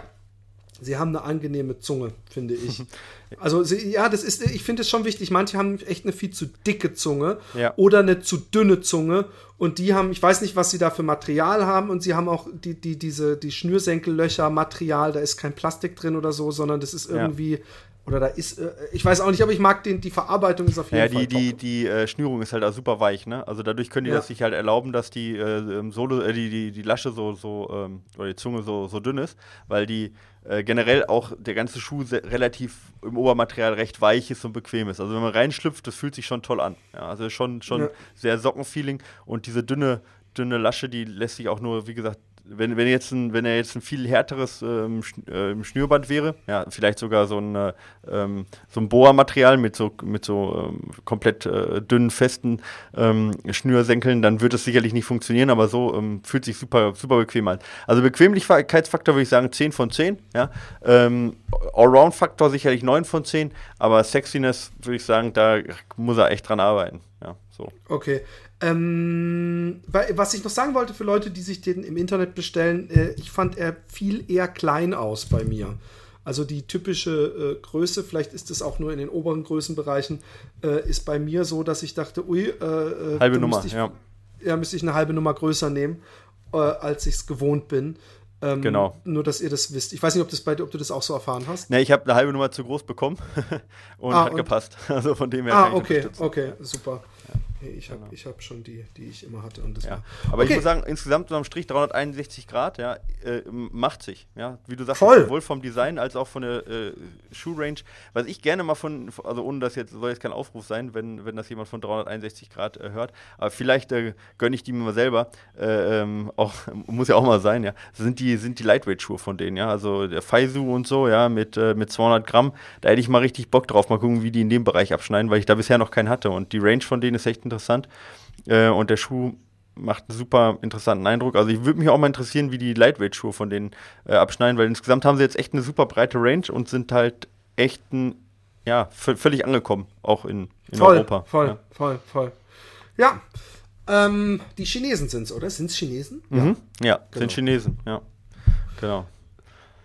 [0.80, 2.82] Sie haben eine angenehme Zunge, finde ich.
[3.40, 5.32] Also sie, ja, das ist, ich finde es schon wichtig.
[5.32, 7.74] Manche haben echt eine viel zu dicke Zunge ja.
[7.76, 9.24] oder eine zu dünne Zunge.
[9.58, 11.90] Und die haben, ich weiß nicht, was sie da für Material haben.
[11.90, 16.14] Und sie haben auch die, die, diese, die Schnürsenkellöcher Material, da ist kein Plastik drin
[16.14, 17.58] oder so, sondern das ist irgendwie ja.
[18.06, 20.78] Oder da ist, äh, ich weiß auch nicht, aber ich mag den, die Verarbeitung ist
[20.78, 21.22] auf jeden ja, Fall.
[21.22, 23.46] Ja, die, die, die äh, Schnürung ist halt auch super weich, ne?
[23.48, 24.16] Also dadurch können die ja.
[24.16, 27.32] das sich halt erlauben, dass die äh, ähm, Sohle, äh, die, die, die Lasche so,
[27.32, 30.12] so ähm, oder die Zunge so, so dünn ist, weil die
[30.44, 35.00] äh, generell auch der ganze Schuh relativ im Obermaterial recht weich ist und bequem ist.
[35.00, 36.76] Also wenn man reinschlüpft, das fühlt sich schon toll an.
[36.92, 37.88] Ja, also schon, schon ja.
[38.14, 40.00] sehr Sockenfeeling und diese dünne,
[40.38, 43.56] dünne Lasche, die lässt sich auch nur, wie gesagt, wenn, wenn, jetzt ein, wenn er
[43.56, 47.72] jetzt ein viel härteres ähm, äh, Schnürband wäre, ja, vielleicht sogar so ein, äh,
[48.08, 52.62] ähm, so ein Boa-Material mit so, mit so ähm, komplett äh, dünnen, festen
[52.96, 57.18] ähm, Schnürsenkeln, dann würde es sicherlich nicht funktionieren, aber so ähm, fühlt sich super, super
[57.18, 57.58] bequem an.
[57.86, 60.50] Also Bequemlichkeitsfaktor würde ich sagen 10 von 10, ja.
[60.84, 61.36] Ähm,
[61.74, 65.58] Allround-Faktor sicherlich 9 von 10, aber Sexiness würde ich sagen, da
[65.96, 67.68] muss er echt dran arbeiten, ja, so.
[67.88, 68.22] Okay.
[68.60, 73.10] Ähm, was ich noch sagen wollte für Leute, die sich den im Internet bestellen, äh,
[73.18, 75.74] ich fand er viel eher klein aus bei mir.
[76.24, 80.20] Also die typische äh, Größe, vielleicht ist es auch nur in den oberen Größenbereichen,
[80.64, 83.92] äh, ist bei mir so, dass ich dachte, ui, äh, äh, halbe Nummer, ich, ja.
[84.42, 86.02] Ja, müsste ich eine halbe Nummer größer nehmen,
[86.52, 87.96] äh, als ich es gewohnt bin.
[88.42, 89.00] Ähm, genau.
[89.04, 89.92] Nur, dass ihr das wisst.
[89.92, 91.70] Ich weiß nicht, ob, das bei, ob du das auch so erfahren hast.
[91.70, 93.18] Ne, ich habe eine halbe Nummer zu groß bekommen
[93.98, 94.76] und ah, hat und gepasst.
[94.88, 95.54] Also von dem her.
[95.54, 97.02] Ah, okay, okay, super.
[97.70, 97.78] Ja.
[97.78, 98.24] Ich habe genau.
[98.24, 99.62] hab schon die, die ich immer hatte.
[99.62, 100.02] Und das ja.
[100.26, 100.50] Aber okay.
[100.50, 102.94] ich muss sagen, insgesamt am Strich 361 Grad, ja,
[103.24, 104.26] äh, macht sich.
[104.34, 105.22] Ja, wie du sagst, Voll.
[105.22, 106.92] sowohl vom Design als auch von der äh,
[107.32, 107.82] Schuhrange.
[108.12, 111.24] Was ich gerne mal von, also ohne das jetzt, soll jetzt kein Aufruf sein, wenn,
[111.24, 114.84] wenn das jemand von 361 Grad äh, hört, aber vielleicht äh, gönne ich die mir
[114.84, 115.30] mal selber.
[115.58, 116.52] Äh, ähm, auch,
[116.86, 117.72] muss ja auch mal sein, ja.
[117.92, 119.68] Das sind die, sind die Lightweight-Schuhe von denen, ja.
[119.68, 122.52] Also der Faisu und so, ja, mit, äh, mit 200 Gramm.
[122.80, 123.88] Da hätte ich mal richtig Bock drauf.
[123.88, 126.30] Mal gucken, wie die in dem Bereich abschneiden, weil ich da bisher noch keinen hatte.
[126.30, 127.55] Und die Range von denen ist echt interessant.
[128.46, 129.34] Äh, und der Schuh
[129.74, 131.36] macht einen super interessanten Eindruck.
[131.36, 133.70] Also ich würde mich auch mal interessieren, wie die Lightweight-Schuhe von denen
[134.06, 137.28] äh, abschneiden, weil insgesamt haben sie jetzt echt eine super breite Range und sind halt
[137.56, 138.16] echt ein,
[138.64, 141.22] ja, völlig angekommen, auch in, in voll, Europa.
[141.22, 141.58] Voll, ja.
[141.70, 142.32] voll, voll.
[142.96, 143.20] Ja,
[143.86, 145.50] ähm, die Chinesen sind es, oder?
[145.50, 146.22] Sind es Chinesen?
[146.30, 146.56] Mhm.
[146.80, 147.20] Ja, ja genau.
[147.20, 148.00] sind Chinesen, ja.
[148.80, 149.06] Genau.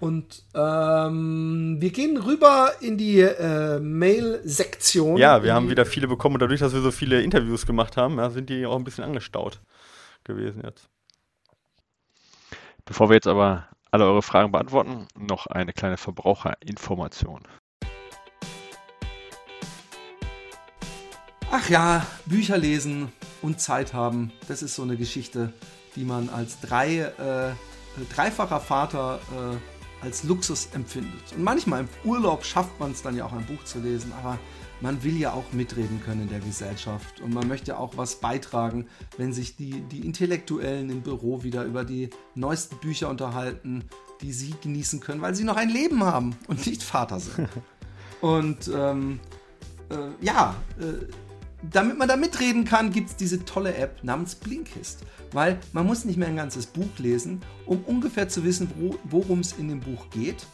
[0.02, 5.18] Und ähm, wir gehen rüber in die äh, Mail-Sektion.
[5.18, 8.18] Ja, wir haben wieder viele bekommen und dadurch, dass wir so viele Interviews gemacht haben,
[8.18, 9.62] ja, sind die auch ein bisschen angestaut
[10.24, 10.90] gewesen jetzt.
[12.84, 17.42] Bevor wir jetzt aber alle eure Fragen beantworten, noch eine kleine Verbraucherinformation.
[21.52, 23.12] Ach ja, Bücher lesen
[23.44, 25.54] und Zeit haben, das ist so eine Geschichte,
[25.96, 27.52] die man als drei, äh,
[28.16, 29.71] dreifacher Vater äh,
[30.02, 31.34] als Luxus empfindet.
[31.36, 34.38] Und manchmal im Urlaub schafft man es dann ja auch ein Buch zu lesen, aber
[34.82, 38.88] man will ja auch mitreden können in der Gesellschaft und man möchte auch was beitragen,
[39.18, 43.84] wenn sich die, die Intellektuellen im Büro wieder über die neuesten Bücher unterhalten,
[44.22, 47.48] die sie genießen können, weil sie noch ein Leben haben und nicht Vater sind.
[48.22, 49.20] und ähm,
[49.90, 51.06] äh, ja, äh,
[51.62, 55.04] damit man da mitreden kann, gibt es diese tolle App namens Blinkist.
[55.32, 58.70] Weil man muss nicht mehr ein ganzes Buch lesen, um ungefähr zu wissen,
[59.04, 60.46] worum es in dem Buch geht.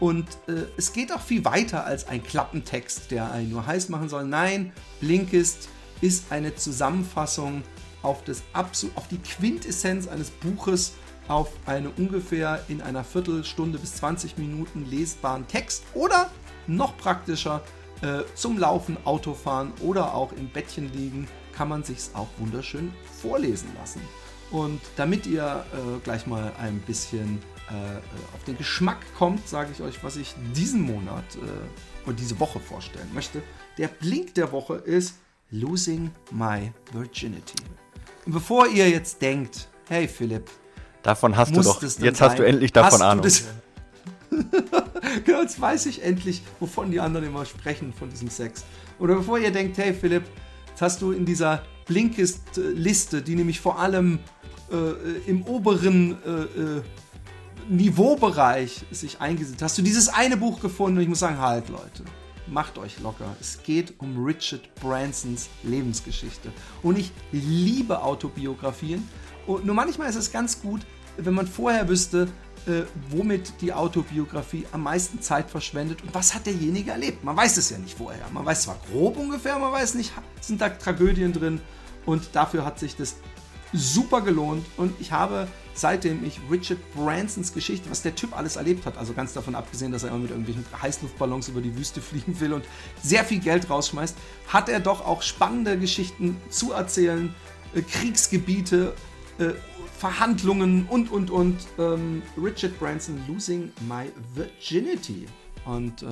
[0.00, 4.08] Und äh, es geht auch viel weiter als ein Klappentext, der einen nur heiß machen
[4.08, 4.24] soll.
[4.24, 5.68] Nein, Blinkist
[6.00, 7.62] ist eine Zusammenfassung
[8.02, 10.92] auf, das auf die Quintessenz eines Buches
[11.28, 16.30] auf eine ungefähr in einer Viertelstunde bis 20 Minuten lesbaren Text oder
[16.66, 17.62] noch praktischer
[18.02, 23.68] äh, zum Laufen, Autofahren oder auch im Bettchen liegen, kann man sich auch wunderschön vorlesen
[23.78, 24.00] lassen.
[24.50, 27.96] Und damit ihr äh, gleich mal ein bisschen äh,
[28.34, 32.60] auf den Geschmack kommt, sage ich euch, was ich diesen Monat äh, und diese Woche
[32.60, 33.42] vorstellen möchte.
[33.78, 35.16] Der Blink der Woche ist
[35.50, 37.62] Losing My Virginity.
[38.24, 40.48] Und bevor ihr jetzt denkt, hey Philipp,
[41.02, 42.14] davon hast du doch, jetzt sein?
[42.20, 43.26] hast du endlich davon Ahnung.
[45.24, 48.64] genau, jetzt weiß ich endlich, wovon die anderen immer sprechen, von diesem Sex.
[48.98, 50.24] Oder bevor ihr denkt, hey Philipp,
[50.68, 54.18] jetzt hast du in dieser Blinkist-Liste, die nämlich vor allem
[54.70, 56.82] äh, im oberen äh, äh,
[57.68, 62.04] Niveaubereich sich eingesetzt, hast du dieses eine Buch gefunden und ich muss sagen, halt Leute,
[62.46, 63.34] macht euch locker.
[63.40, 66.52] Es geht um Richard Bransons Lebensgeschichte.
[66.82, 69.08] Und ich liebe Autobiografien.
[69.46, 70.82] Und nur manchmal ist es ganz gut,
[71.16, 72.28] wenn man vorher wüsste,
[72.66, 77.24] äh, womit die Autobiografie am meisten Zeit verschwendet und was hat derjenige erlebt.
[77.24, 78.26] Man weiß es ja nicht vorher.
[78.32, 81.60] Man weiß zwar grob ungefähr, man weiß nicht, sind da Tragödien drin
[82.04, 83.16] und dafür hat sich das
[83.72, 88.86] super gelohnt und ich habe seitdem ich Richard Bransons Geschichte, was der Typ alles erlebt
[88.86, 92.40] hat, also ganz davon abgesehen, dass er immer mit irgendwelchen Heißluftballons über die Wüste fliegen
[92.40, 92.64] will und
[93.02, 94.16] sehr viel Geld rausschmeißt,
[94.48, 97.34] hat er doch auch spannende Geschichten zu erzählen,
[97.74, 98.94] äh, Kriegsgebiete,
[99.38, 99.50] äh,
[99.98, 101.58] Verhandlungen und, und, und.
[101.78, 105.26] Ähm, Richard Branson Losing My Virginity.
[105.64, 106.06] Und äh,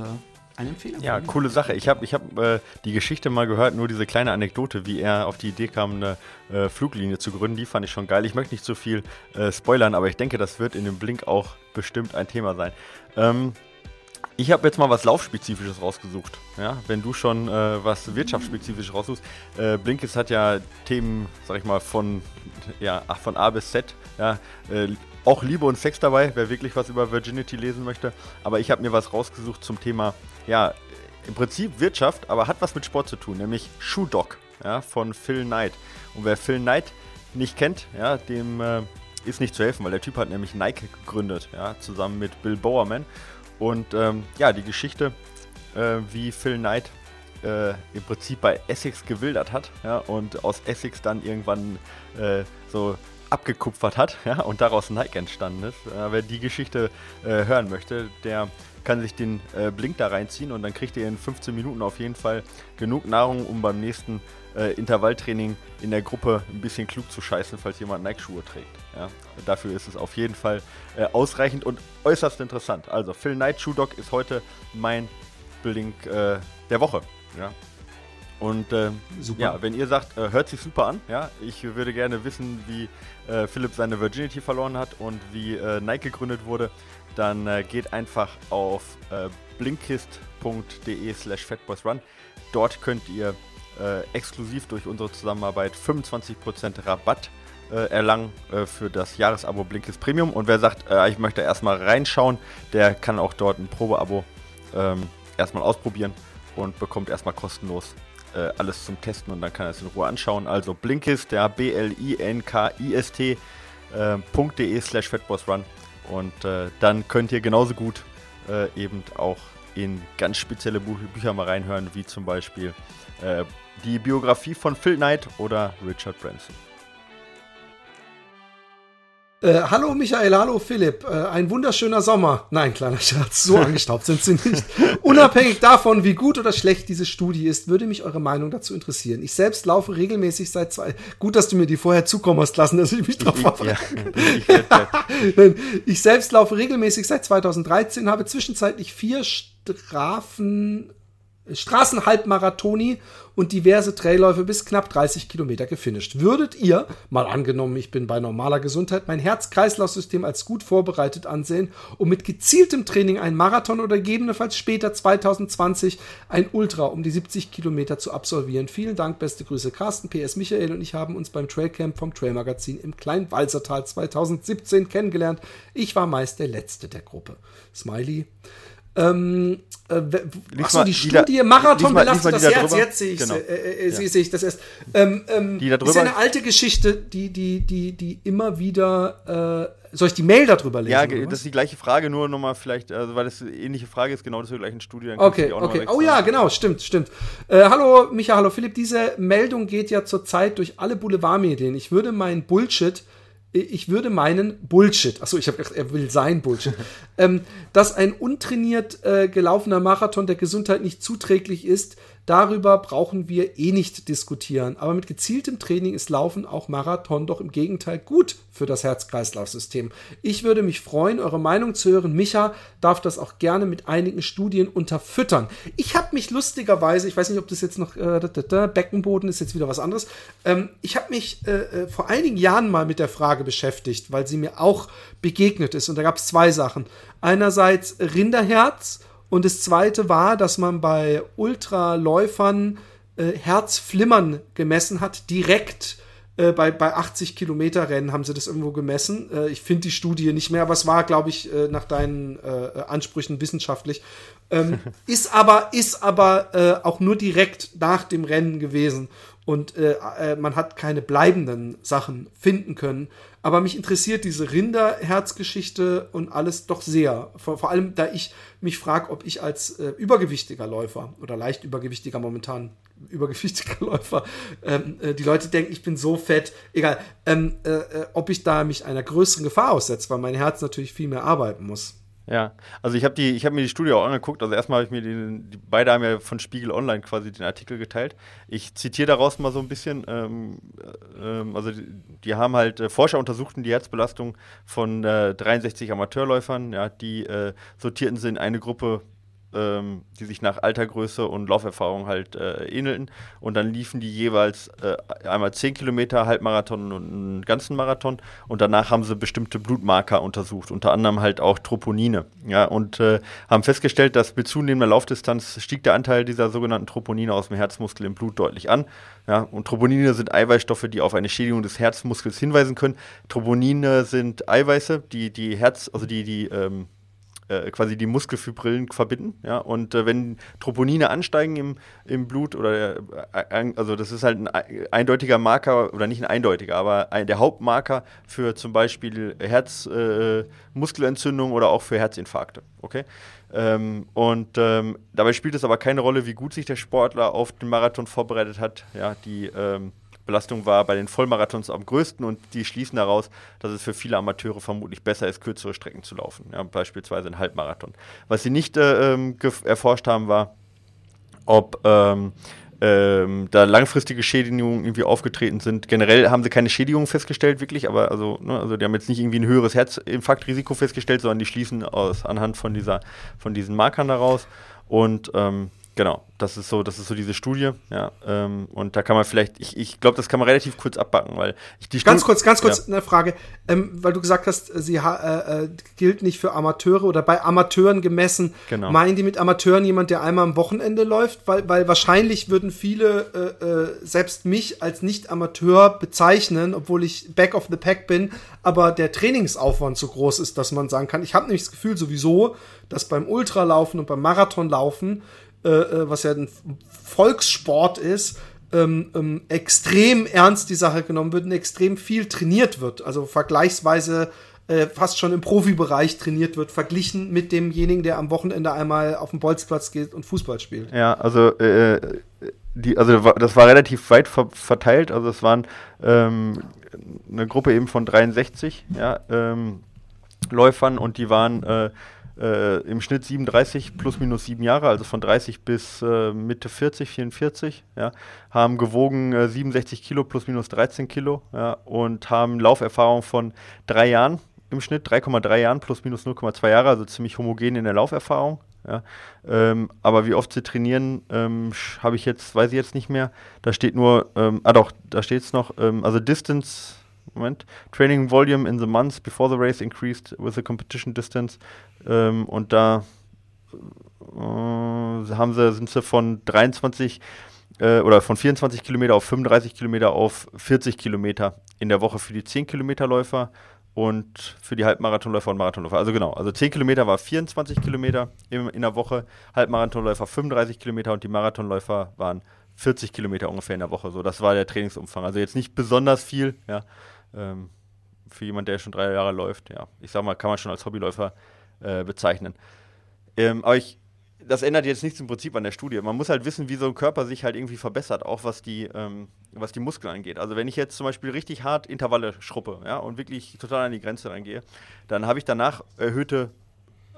[0.57, 1.03] Eine Empfehlung.
[1.03, 1.75] Ja, coole Sache.
[1.75, 5.27] Ich habe ich hab, äh, die Geschichte mal gehört, nur diese kleine Anekdote, wie er
[5.27, 6.17] auf die Idee kam, eine
[6.53, 7.57] äh, Fluglinie zu gründen.
[7.57, 8.25] Die fand ich schon geil.
[8.25, 9.03] Ich möchte nicht zu viel
[9.35, 12.73] äh, spoilern, aber ich denke, das wird in dem Blink auch bestimmt ein Thema sein.
[13.17, 13.53] Ähm,
[14.37, 16.39] ich habe jetzt mal was Laufspezifisches rausgesucht.
[16.57, 19.23] Ja, wenn du schon äh, was Wirtschaftsspezifisches raussuchst.
[19.57, 22.23] Äh, Blinkist hat ja Themen, sag ich mal, von,
[22.81, 23.95] ja, von A bis Z.
[24.19, 24.39] Ja,
[24.71, 24.89] äh,
[25.25, 28.13] auch Liebe und Sex dabei, wer wirklich was über Virginity lesen möchte.
[28.43, 30.15] Aber ich habe mir was rausgesucht zum Thema,
[30.47, 30.75] ja,
[31.27, 35.15] im Prinzip Wirtschaft, aber hat was mit Sport zu tun, nämlich Shoe Dog ja, von
[35.15, 35.73] Phil Knight.
[36.15, 36.93] Und wer Phil Knight
[37.33, 38.83] nicht kennt, ja, dem äh,
[39.25, 42.57] ist nicht zu helfen, weil der Typ hat nämlich Nike gegründet, ja, zusammen mit Bill
[42.57, 43.07] Bowerman.
[43.59, 45.13] Und ähm, ja, die Geschichte,
[45.75, 46.91] äh, wie Phil Knight
[47.43, 51.79] äh, im Prinzip bei Essex gewildert hat ja, und aus Essex dann irgendwann
[52.19, 52.97] äh, so
[53.31, 55.79] abgekupfert hat ja, und daraus Nike entstanden ist.
[55.85, 56.91] Wer die Geschichte
[57.25, 58.49] äh, hören möchte, der
[58.85, 61.99] kann sich den äh, Blink da reinziehen und dann kriegt ihr in 15 Minuten auf
[61.99, 62.43] jeden Fall
[62.77, 64.21] genug Nahrung, um beim nächsten
[64.77, 68.69] Intervalltraining in der Gruppe ein bisschen klug zu scheißen, falls jemand Nike-Schuhe trägt.
[68.95, 69.09] Ja,
[69.47, 70.63] dafür ist es auf jeden Fall
[70.97, 72.89] äh, ausreichend und äußerst interessant.
[72.89, 75.09] Also Phil Knight Shoe Dog ist heute mein
[75.63, 76.39] Building äh,
[76.71, 77.01] der Woche.
[77.39, 77.51] Ja.
[78.41, 78.91] Und äh,
[79.39, 82.89] ja, wenn ihr sagt, äh, hört sich super an, ja, ich würde gerne wissen, wie
[83.31, 86.71] äh, Philipp seine Virginity verloren hat und wie äh, Nike gegründet wurde,
[87.17, 88.97] dann geht einfach auf
[89.59, 92.01] blinkist.de slash fatboysrun.
[92.53, 93.35] Dort könnt ihr
[94.13, 97.31] exklusiv durch unsere Zusammenarbeit 25% Rabatt
[97.71, 100.31] äh, erlangen äh, für das Jahresabo Blinkist Premium.
[100.33, 102.39] Und wer sagt, äh, ich möchte erstmal reinschauen,
[102.73, 104.23] der kann auch dort ein Probeabo
[104.75, 106.13] ähm, erstmal ausprobieren
[106.57, 107.95] und bekommt erstmal kostenlos
[108.35, 110.47] äh, alles zum Testen und dann kann er es in Ruhe anschauen.
[110.47, 113.37] Also Blinkist, der B-L-I-N-K-I-S-T.de
[114.77, 115.65] äh, slash fatbossrun
[116.11, 118.03] und äh, dann könnt ihr genauso gut
[118.77, 119.39] eben auch
[119.75, 122.75] in ganz spezielle Bü Bücher mal reinhören, wie zum Beispiel
[123.85, 126.55] die Biografie von Phil Knight oder Richard Branson.
[129.45, 132.47] Äh, hallo Michael, hallo Philipp, äh, ein wunderschöner Sommer.
[132.51, 134.65] Nein, kleiner Scherz, so angestaubt sind sie nicht.
[135.03, 139.23] Unabhängig davon, wie gut oder schlecht diese Studie ist, würde mich eure Meinung dazu interessieren.
[139.23, 140.95] Ich selbst laufe regelmäßig seit zwei.
[141.19, 144.15] Gut, dass du mir die vorher zukommen hast lassen, dass ich mich drauf vorbereiten
[144.67, 145.55] kann.
[145.85, 150.91] ich selbst laufe regelmäßig seit 2013, habe zwischenzeitlich vier Strafen
[151.53, 152.99] Straßenhalbmarathoni
[153.35, 156.21] und diverse Trailläufe bis knapp 30 Kilometer gefinisht.
[156.21, 161.73] Würdet ihr, mal angenommen, ich bin bei normaler Gesundheit, mein Herz-Kreislauf-System als gut vorbereitet ansehen,
[161.99, 167.51] um mit gezieltem Training einen Marathon oder gegebenenfalls später 2020 ein Ultra um die 70
[167.51, 168.69] Kilometer zu absolvieren?
[168.69, 169.71] Vielen Dank, beste Grüße.
[169.71, 175.41] Carsten, PS Michael und ich haben uns beim Trailcamp vom Trailmagazin im Kleinwalsertal 2017 kennengelernt.
[175.75, 177.37] Ich war meist der Letzte der Gruppe.
[177.75, 178.27] Smiley.
[178.97, 182.71] Ähm, äh, achso, die Studie Marathon belastet das Herz.
[182.71, 182.85] Drüber.
[182.85, 183.35] Jetzt sehe ich genau.
[183.35, 184.09] äh, äh, ja.
[184.09, 184.61] sehe ich das erst.
[184.95, 188.59] Ähm, ähm, die da drüber ist ja eine alte Geschichte, die, die, die, die immer
[188.59, 189.71] wieder.
[189.71, 190.93] Äh, soll ich die Mail darüber lesen?
[190.93, 194.13] Ja, das ist die gleiche Frage, nur nochmal vielleicht, also weil das eine ähnliche Frage
[194.13, 195.07] ist, genau das zur gleichen Studie.
[195.07, 195.87] Dann okay, okay.
[195.87, 197.11] Oh ja, genau, stimmt, stimmt.
[197.47, 198.75] Äh, hallo Micha, hallo Philipp.
[198.75, 201.77] Diese Meldung geht ja zurzeit durch alle Boulevardmedien.
[201.77, 203.05] Ich würde meinen Bullshit
[203.55, 206.75] ich würde meinen Bullshit, achso, ich habe gedacht, er will sein Bullshit,
[207.19, 207.43] ähm,
[207.73, 211.97] dass ein untrainiert äh, gelaufener Marathon der Gesundheit nicht zuträglich ist,
[212.27, 214.77] Darüber brauchen wir eh nicht diskutieren.
[214.79, 219.93] Aber mit gezieltem Training ist Laufen auch Marathon doch im Gegenteil gut für das Herz-Kreislauf-System.
[220.23, 222.15] Ich würde mich freuen, eure Meinung zu hören.
[222.15, 225.49] Micha darf das auch gerne mit einigen Studien unterfüttern.
[225.77, 228.21] Ich habe mich lustigerweise, ich weiß nicht, ob das jetzt noch äh,
[228.73, 230.07] Beckenboden ist jetzt wieder was anderes.
[230.47, 234.27] Ähm, ich habe mich äh, äh, vor einigen Jahren mal mit der Frage beschäftigt, weil
[234.27, 234.89] sie mir auch
[235.21, 235.91] begegnet ist.
[235.91, 236.87] Und da gab es zwei Sachen.
[237.21, 242.79] Einerseits Rinderherz und das zweite war, dass man bei Ultraläufern
[243.17, 245.99] äh, Herzflimmern gemessen hat, direkt
[246.37, 249.31] äh, bei, bei 80 Kilometer Rennen haben sie das irgendwo gemessen.
[249.33, 252.39] Äh, ich finde die Studie nicht mehr, aber es war, glaube ich, äh, nach deinen
[252.41, 254.03] äh, Ansprüchen wissenschaftlich.
[254.51, 259.09] Ähm, ist aber, ist aber äh, auch nur direkt nach dem Rennen gewesen
[259.45, 263.09] und äh, äh, man hat keine bleibenden Sachen finden können.
[263.45, 267.31] Aber mich interessiert diese Rinderherzgeschichte und alles doch sehr.
[267.37, 268.33] Vor, vor allem, da ich
[268.63, 272.71] mich frage, ob ich als äh, übergewichtiger Läufer oder leicht übergewichtiger momentan
[273.11, 274.25] übergewichtiger Läufer,
[274.63, 278.45] ähm, äh, die Leute denken, ich bin so fett, egal, ähm, äh, äh, ob ich
[278.45, 281.97] da mich einer größeren Gefahr aussetze, weil mein Herz natürlich viel mehr arbeiten muss.
[282.27, 284.43] Ja, also ich habe die, mir die Studie auch angeguckt.
[284.43, 287.45] Also erstmal habe ich mir die, die, beide haben ja von Spiegel Online quasi den
[287.45, 288.17] Artikel geteilt.
[288.49, 290.05] Ich zitiere daraus mal so ein bisschen.
[290.09, 290.59] Ähm,
[291.21, 291.87] ähm, also die,
[292.25, 296.73] die, haben halt äh, Forscher untersuchten die Herzbelastung von äh, 63 Amateurläufern.
[296.73, 299.03] Ja, die äh, sortierten sie in eine Gruppe
[299.55, 303.11] ähm, die sich nach Altergröße und Lauferfahrung halt äh, ähnelten.
[303.41, 304.97] Und dann liefen die jeweils äh,
[305.27, 308.19] einmal 10 Kilometer, Halbmarathon und einen ganzen Marathon.
[308.49, 312.27] Und danach haben sie bestimmte Blutmarker untersucht, unter anderem halt auch Troponine.
[312.47, 317.33] Ja, und äh, haben festgestellt, dass mit zunehmender Laufdistanz stieg der Anteil dieser sogenannten Troponine
[317.33, 318.85] aus dem Herzmuskel im Blut deutlich an.
[319.27, 322.97] Ja, und Troponine sind Eiweißstoffe, die auf eine Schädigung des Herzmuskels hinweisen können.
[323.29, 326.89] Troponine sind Eiweiße, die die Herz, also die die ähm,
[327.49, 329.39] äh, quasi die Muskelfibrillen verbinden.
[329.43, 329.59] Ja?
[329.59, 334.49] Und äh, wenn Troponine ansteigen im, im Blut, oder äh, also das ist halt ein
[334.91, 341.55] eindeutiger Marker, oder nicht ein eindeutiger, aber ein, der Hauptmarker für zum Beispiel Herzmuskelentzündung äh,
[341.55, 342.63] oder auch für Herzinfarkte.
[342.81, 343.05] Okay?
[343.53, 347.53] Ähm, und ähm, dabei spielt es aber keine Rolle, wie gut sich der Sportler auf
[347.53, 348.85] den Marathon vorbereitet hat.
[348.95, 349.93] Ja, die ähm,
[350.27, 354.17] Belastung war bei den Vollmarathons am größten und die schließen daraus, dass es für viele
[354.17, 357.93] Amateure vermutlich besser ist, kürzere Strecken zu laufen, ja, beispielsweise ein Halbmarathon.
[358.29, 360.55] Was sie nicht äh, ähm, erforscht haben, war,
[361.47, 362.33] ob ähm,
[362.81, 365.89] ähm, da langfristige Schädigungen irgendwie aufgetreten sind.
[365.89, 369.21] Generell haben sie keine Schädigungen festgestellt, wirklich, aber also, ne, also die haben jetzt nicht
[369.21, 373.01] irgendwie ein höheres Herzinfarktrisiko festgestellt, sondern die schließen aus anhand von dieser,
[373.39, 374.47] von diesen Markern daraus.
[374.89, 378.11] Und ähm, Genau, das ist so, das ist so diese Studie, ja.
[378.27, 381.37] Ähm, und da kann man vielleicht, ich, ich glaube, das kann man relativ kurz abbacken,
[381.37, 382.95] weil ich die Ganz kurz, ganz kurz ja.
[382.95, 383.35] eine Frage,
[383.69, 388.03] ähm, weil du gesagt hast, sie äh, äh, gilt nicht für Amateure oder bei Amateuren
[388.03, 388.55] gemessen.
[388.69, 388.91] Genau.
[388.91, 391.47] Meinen die mit Amateuren jemand, der einmal am Wochenende läuft?
[391.47, 397.55] Weil, weil wahrscheinlich würden viele äh, äh, selbst mich als Nicht-Amateur bezeichnen, obwohl ich Back
[397.55, 398.33] of the Pack bin,
[398.65, 401.97] aber der Trainingsaufwand so groß ist, dass man sagen kann, ich habe nämlich das Gefühl
[401.97, 402.57] sowieso,
[402.89, 405.23] dass beim Ultralaufen und beim Marathonlaufen
[405.65, 406.49] äh, äh, was ja ein
[406.89, 408.39] Volkssport ist,
[408.73, 413.05] ähm, ähm, extrem ernst die Sache genommen wird und extrem viel trainiert wird.
[413.05, 414.31] Also vergleichsweise
[414.67, 419.31] äh, fast schon im Profibereich trainiert wird, verglichen mit demjenigen, der am Wochenende einmal auf
[419.31, 420.93] den Bolzplatz geht und Fußball spielt.
[420.93, 422.01] Ja, also äh,
[422.75, 425.13] die, also das war relativ weit ver verteilt.
[425.13, 425.67] Also es waren
[426.03, 426.63] ähm,
[427.31, 429.81] eine Gruppe eben von 63 ja, ähm,
[430.51, 431.91] Läufern und die waren äh,
[432.39, 437.09] äh, im Schnitt 37 plus minus 7 Jahre, also von 30 bis äh, Mitte 40,
[437.09, 438.13] 44, ja,
[438.51, 443.53] haben gewogen äh, 67 Kilo plus minus 13 Kilo ja, und haben Lauferfahrung von
[443.87, 447.95] drei Jahren im Schnitt, 3,3 Jahren plus minus 0,2 Jahre, also ziemlich homogen in der
[447.95, 448.61] Lauferfahrung.
[448.87, 449.03] Ja.
[449.49, 453.31] Ähm, aber wie oft sie trainieren, ähm, habe ich jetzt, weiß ich jetzt nicht mehr.
[453.63, 456.97] Da steht nur, ähm, ah doch, da steht es noch, ähm, also Distance
[457.35, 457.67] Moment.
[457.93, 461.59] Training volume in the months before the race increased with the competition distance.
[462.07, 463.05] Ähm, und da
[464.23, 467.21] äh, haben sie, sind sie von 23
[467.81, 472.33] äh, oder von 24 Kilometer auf 35 Kilometer auf 40 Kilometer in der Woche für
[472.33, 473.51] die 10 Kilometer Läufer
[473.95, 475.99] und für die Halbmarathonläufer und Marathonläufer.
[475.99, 479.25] Also genau, also 10 Kilometer war 24 Kilometer in, in der Woche,
[479.55, 482.43] Halbmarathonläufer 35 Kilometer und die Marathonläufer waren
[482.77, 484.11] 40 Kilometer ungefähr in der Woche.
[484.11, 485.25] So, das war der Trainingsumfang.
[485.25, 486.81] Also jetzt nicht besonders viel, ja.
[487.37, 487.71] Ähm,
[488.31, 489.87] für jemanden, der schon drei Jahre läuft, ja.
[490.01, 491.35] Ich sag mal, kann man schon als Hobbyläufer
[491.81, 492.55] äh, bezeichnen.
[493.37, 493.99] Ähm, aber ich,
[494.47, 496.01] das ändert jetzt nichts im Prinzip an der Studie.
[496.01, 498.85] Man muss halt wissen, wie so ein Körper sich halt irgendwie verbessert, auch was die,
[498.95, 500.39] ähm, was die Muskeln angeht.
[500.39, 503.93] Also wenn ich jetzt zum Beispiel richtig hart Intervalle schruppe, ja, und wirklich total an
[503.93, 504.63] die Grenze reingehe,
[505.09, 506.51] dann habe ich danach erhöhte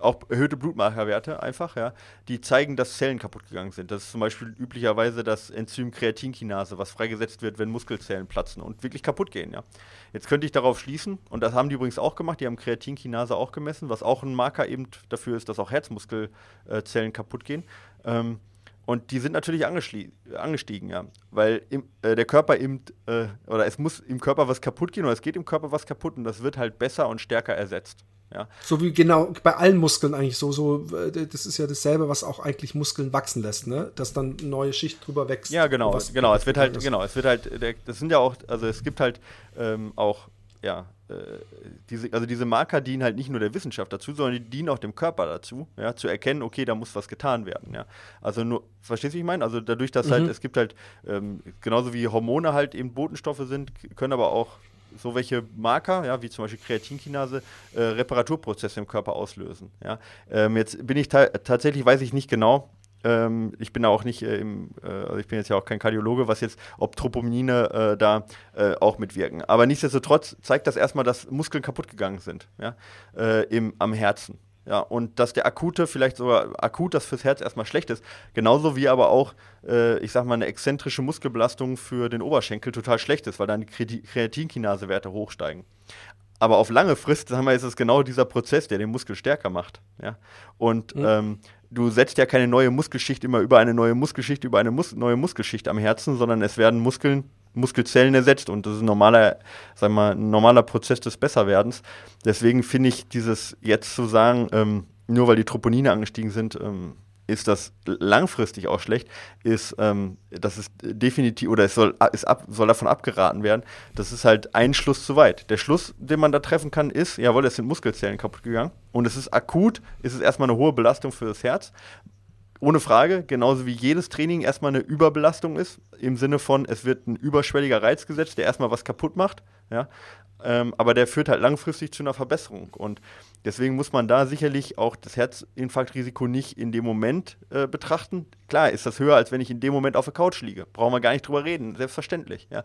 [0.00, 1.92] auch erhöhte Blutmarkerwerte einfach, ja,
[2.28, 3.90] die zeigen, dass Zellen kaputt gegangen sind.
[3.90, 8.82] Das ist zum Beispiel üblicherweise das Enzym Kreatinkinase, was freigesetzt wird, wenn Muskelzellen platzen und
[8.82, 9.64] wirklich kaputt gehen, ja.
[10.12, 13.36] Jetzt könnte ich darauf schließen, und das haben die übrigens auch gemacht, die haben Kreatinkinase
[13.36, 17.64] auch gemessen, was auch ein Marker eben dafür ist, dass auch Herzmuskelzellen kaputt gehen.
[18.04, 18.40] Ähm,
[18.86, 21.04] und die sind natürlich angestiegen, ja.
[21.32, 25.04] Weil im, äh, der Körper eben, äh, oder es muss im Körper was kaputt gehen
[25.04, 28.04] oder es geht im Körper was kaputt und das wird halt besser und stärker ersetzt.
[28.34, 28.48] Ja.
[28.62, 32.24] So wie genau bei allen Muskeln eigentlich so, so, äh, das ist ja dasselbe, was
[32.24, 33.92] auch eigentlich Muskeln wachsen lässt, ne?
[33.94, 35.52] Dass dann eine neue Schicht drüber wächst.
[35.52, 36.34] Ja, genau, genau.
[36.34, 36.82] Es wird halt, ist.
[36.82, 37.50] genau, es wird halt,
[37.86, 39.20] das sind ja auch, also es gibt halt
[39.56, 40.28] ähm, auch,
[40.62, 41.14] ja, äh,
[41.88, 44.78] diese, also diese Marker dienen halt nicht nur der Wissenschaft dazu, sondern die dienen auch
[44.78, 47.86] dem Körper dazu, ja, zu erkennen, okay, da muss was getan werden, ja.
[48.20, 49.44] Also nur, verstehst du, wie ich meine?
[49.44, 50.26] Also dadurch, dass halt, mhm.
[50.26, 50.74] halt, es gibt halt,
[51.06, 54.58] ähm, genauso wie Hormone halt eben Botenstoffe sind, können aber auch
[54.98, 57.42] so welche Marker, ja, wie zum Beispiel Kreatinkinase,
[57.74, 59.70] äh, Reparaturprozesse im Körper auslösen.
[59.82, 59.98] Ja.
[60.30, 62.70] Ähm, jetzt bin ich ta tatsächlich, weiß ich nicht genau,
[63.06, 65.78] ähm, ich bin auch nicht äh, im, äh, also ich bin jetzt ja auch kein
[65.78, 69.42] Kardiologe, was jetzt, ob Tropomine äh, da äh, auch mitwirken.
[69.42, 72.74] Aber nichtsdestotrotz zeigt das erstmal, dass Muskeln kaputt gegangen sind, ja,
[73.16, 74.38] äh, im, am Herzen.
[74.66, 78.02] Ja, und dass der akute, vielleicht sogar akut, das fürs Herz erstmal schlecht ist.
[78.34, 79.34] Genauso wie aber auch,
[79.66, 83.60] äh, ich sag mal, eine exzentrische Muskelbelastung für den Oberschenkel total schlecht ist, weil dann
[83.60, 85.64] die Kreatinkinasewerte hochsteigen.
[86.40, 89.50] aber auf lange Frist, sagen wir, ist es genau dieser Prozess, der den Muskel stärker
[89.50, 89.80] macht.
[90.02, 90.18] Ja?
[90.58, 91.04] Und mhm.
[91.06, 91.38] ähm,
[91.70, 95.16] du setzt ja keine neue Muskelschicht immer über eine neue Muskelschicht, über eine Mus neue
[95.16, 99.38] Muskelschicht am Herzen, sondern es werden Muskeln, Muskelzellen ersetzt und das ist ein normaler,
[99.80, 101.82] wir, ein normaler Prozess des Besserwerdens.
[102.24, 106.94] Deswegen finde ich dieses jetzt zu sagen, ähm, nur weil die Troponine angestiegen sind, ähm,
[107.26, 109.08] ist das langfristig auch schlecht,
[109.42, 113.62] ist, ähm, das ist definitiv, oder es soll, ist ab, soll davon abgeraten werden,
[113.94, 115.50] das ist halt ein Schluss zu weit.
[115.50, 119.06] Der Schluss, den man da treffen kann, ist, jawohl, es sind Muskelzellen kaputt gegangen und
[119.06, 121.72] es ist akut, ist es erstmal eine hohe Belastung für das Herz.
[122.60, 127.06] Ohne Frage, genauso wie jedes Training erstmal eine Überbelastung ist, im Sinne von, es wird
[127.06, 129.42] ein überschwelliger Reiz gesetzt, der erstmal was kaputt macht.
[129.70, 129.88] Ja?
[130.42, 132.74] Ähm, aber der führt halt langfristig zu einer Verbesserung.
[132.74, 133.00] Und
[133.44, 138.26] deswegen muss man da sicherlich auch das Herzinfarktrisiko nicht in dem Moment äh, betrachten.
[138.48, 140.66] Klar ist das höher, als wenn ich in dem Moment auf der Couch liege.
[140.72, 142.48] Brauchen wir gar nicht drüber reden, selbstverständlich.
[142.50, 142.64] Ja.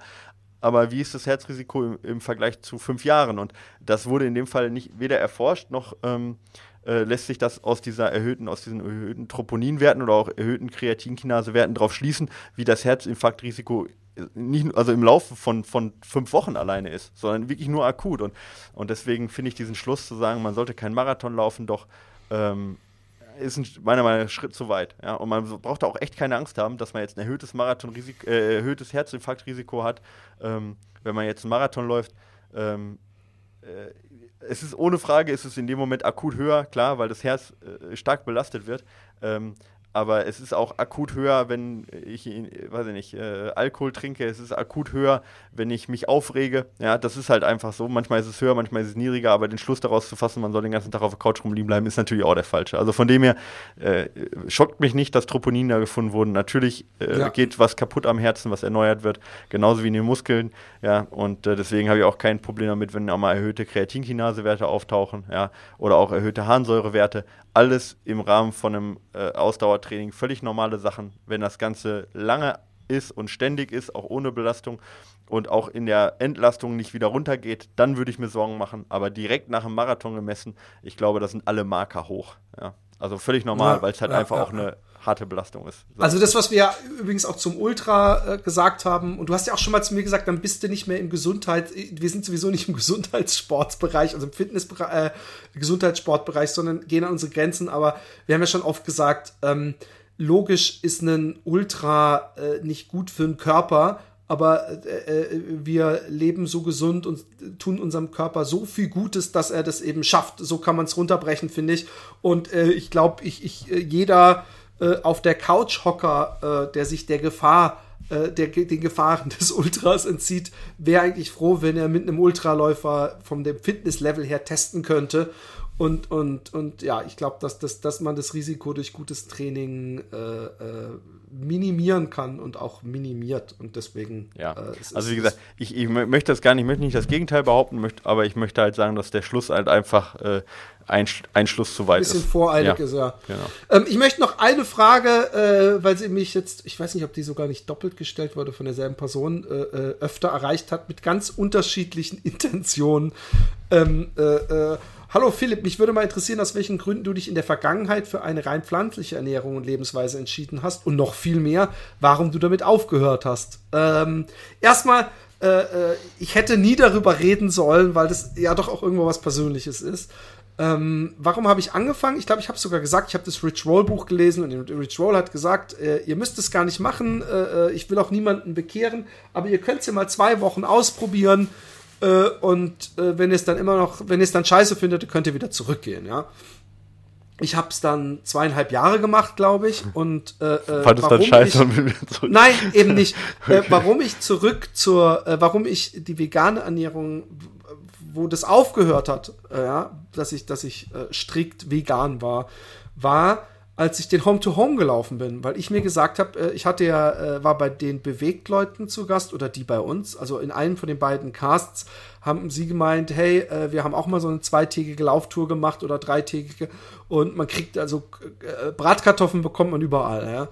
[0.59, 3.39] Aber wie ist das Herzrisiko im, im, Vergleich zu fünf Jahren?
[3.39, 6.37] Und das wurde in dem Fall nicht weder erforscht noch ähm,
[6.85, 11.75] äh, lässt sich das aus dieser erhöhten, aus diesen erhöhten Troponinwerten oder auch erhöhten Kreatinkinasewerten
[11.75, 13.87] darauf schließen, wie das Herzinfarktrisiko
[14.33, 18.21] nicht, also im Laufe von, von fünf Wochen alleine ist, sondern wirklich nur akut.
[18.21, 18.33] Und,
[18.73, 21.87] und deswegen finde ich diesen Schluss zu sagen, man sollte keinen Marathon laufen, doch
[22.29, 22.77] ähm,
[23.39, 24.95] ist ein, meiner Meinung nach ein Schritt zu weit.
[25.01, 25.15] Ja?
[25.15, 28.57] Und man braucht auch echt keine Angst haben, dass man jetzt ein erhöhtes Marathonrisiko, äh,
[28.57, 30.01] erhöhtes Herzinfarktrisiko hat,
[30.41, 32.13] ähm, wenn man jetzt einen Marathon läuft.
[32.53, 33.10] Ähm, äh,
[34.39, 37.53] es ist ohne Frage, ist es in dem Moment akut höher, klar, weil das Herz
[37.61, 38.83] äh, stark belastet wird.
[39.21, 39.55] Ähm,
[39.93, 44.25] aber es ist auch akut höher, wenn ich, weiß ich nicht, äh, Alkohol trinke.
[44.25, 45.21] Es ist akut höher,
[45.51, 46.67] wenn ich mich aufrege.
[46.79, 47.87] Ja, das ist halt einfach so.
[47.89, 50.53] Manchmal ist es höher, manchmal ist es niedriger, aber den Schluss daraus zu fassen, man
[50.53, 52.79] soll den ganzen Tag auf der Couch rumliegen bleiben, ist natürlich auch der falsche.
[52.79, 53.35] Also von dem her
[53.79, 54.07] äh,
[54.47, 56.31] schockt mich nicht, dass Troponin da gefunden wurden.
[56.31, 57.29] Natürlich äh, ja.
[57.29, 59.19] geht was kaputt am Herzen, was erneuert wird,
[59.49, 60.51] genauso wie in den Muskeln.
[60.81, 64.67] Ja, und äh, deswegen habe ich auch kein Problem damit, wenn auch mal erhöhte Kreatinkinasewerte
[64.67, 69.31] auftauchen, ja, oder auch erhöhte Harnsäurewerte alles im Rahmen von einem äh,
[69.81, 71.13] Ausdauertraining völlig normale Sachen.
[71.25, 74.79] Wenn das Ganze lange ist und ständig ist, auch ohne Belastung
[75.29, 78.85] und auch in der Entlastung nicht wieder runtergeht, dann würde ich mir Sorgen machen.
[78.89, 82.35] Aber direkt nach dem Marathon gemessen, ich glaube, da sind alle Marker hoch.
[82.59, 82.73] Ja.
[82.99, 85.79] Also völlig normal, ja, weil es halt ja, einfach auch eine harte Belastung ist.
[85.95, 86.03] So.
[86.03, 89.47] Also das, was wir ja übrigens auch zum Ultra äh, gesagt haben, und du hast
[89.47, 92.09] ja auch schon mal zu mir gesagt, dann bist du nicht mehr im Gesundheit, wir
[92.09, 95.11] sind sowieso nicht im Gesundheitssportbereich, also im Fitnessbereich, äh,
[95.53, 99.75] Gesundheitssportbereich, sondern gehen an unsere Grenzen, aber wir haben ja schon oft gesagt, ähm,
[100.17, 103.99] logisch ist ein Ultra äh, nicht gut für den Körper,
[104.31, 107.25] aber äh, äh, wir leben so gesund und
[107.59, 110.35] tun unserem Körper so viel Gutes, dass er das eben schafft.
[110.39, 111.85] So kann man es runterbrechen, finde ich.
[112.21, 114.45] Und äh, ich glaube, ich, ich, äh, jeder
[114.81, 120.05] äh, auf der Couchhocker, äh, der sich der Gefahr, äh, der, den Gefahren des Ultras
[120.05, 125.29] entzieht, wäre eigentlich froh, wenn er mit einem Ultraläufer vom dem Fitnesslevel her testen könnte.
[125.81, 130.03] Und, und, und ja, ich glaube, dass, dass, dass man das Risiko durch gutes Training
[130.13, 130.89] äh, äh,
[131.31, 133.55] minimieren kann und auch minimiert.
[133.57, 134.29] Und deswegen.
[134.37, 134.51] Ja.
[134.51, 137.81] Äh, also wie gesagt, ich, ich möchte das gar nicht, möchte nicht das Gegenteil behaupten,
[137.81, 140.43] möchte, aber ich möchte halt sagen, dass der Schluss halt einfach äh,
[140.85, 142.09] ein, ein Schluss zu weit ist.
[142.09, 142.31] Ein bisschen ist.
[142.31, 142.85] voreilig ja.
[142.85, 143.13] ist, ja.
[143.25, 143.45] Genau.
[143.71, 147.13] Ähm, ich möchte noch eine Frage, äh, weil sie mich jetzt, ich weiß nicht, ob
[147.13, 151.31] die sogar nicht doppelt gestellt wurde von derselben Person, äh, öfter erreicht hat, mit ganz
[151.31, 153.13] unterschiedlichen Intentionen.
[153.71, 154.77] Ähm, äh, äh,
[155.13, 158.21] Hallo Philipp, mich würde mal interessieren, aus welchen Gründen du dich in der Vergangenheit für
[158.21, 161.67] eine rein pflanzliche Ernährung und Lebensweise entschieden hast und noch viel mehr,
[161.99, 163.59] warum du damit aufgehört hast.
[163.73, 164.25] Ähm,
[164.61, 165.09] erstmal,
[165.41, 169.19] äh, äh, ich hätte nie darüber reden sollen, weil das ja doch auch irgendwo was
[169.19, 170.11] Persönliches ist.
[170.57, 172.17] Ähm, warum habe ich angefangen?
[172.17, 174.97] Ich glaube, ich habe sogar gesagt, ich habe das Rich Roll Buch gelesen und Rich
[174.97, 178.11] Roll hat gesagt, äh, ihr müsst es gar nicht machen, äh, äh ich will auch
[178.11, 181.49] niemanden bekehren, aber ihr könnt es ja mal zwei Wochen ausprobieren
[182.01, 185.07] äh, und äh, wenn ihr es dann immer noch, wenn ihr es dann scheiße findet,
[185.09, 186.25] könnt ihr wieder zurückgehen, ja.
[187.39, 189.83] Ich habe es dann zweieinhalb Jahre gemacht, glaube ich.
[189.93, 192.31] Und äh, äh Fand es dann scheiße ich, und will wieder zurück.
[192.31, 193.15] Nein, eben nicht.
[193.47, 193.67] Äh, okay.
[193.67, 197.23] Äh, warum ich zurück zur, äh, warum ich die vegane Ernährung,
[198.13, 202.47] wo das aufgehört hat, äh, ja, dass ich, dass ich äh, strikt vegan war,
[202.95, 206.65] war, als ich den Home-to-Home -Home gelaufen bin, weil ich mir gesagt habe, äh, ich
[206.65, 210.51] hatte ja, äh, war bei den Bewegtleuten zu Gast oder die bei uns, also in
[210.51, 211.85] einem von den beiden Casts
[212.21, 215.97] haben sie gemeint, hey, äh, wir haben auch mal so eine zweitägige Lauftour gemacht oder
[215.97, 216.69] dreitägige
[217.07, 218.03] und man kriegt also
[218.77, 220.47] Bratkartoffeln bekommt man überall, ja.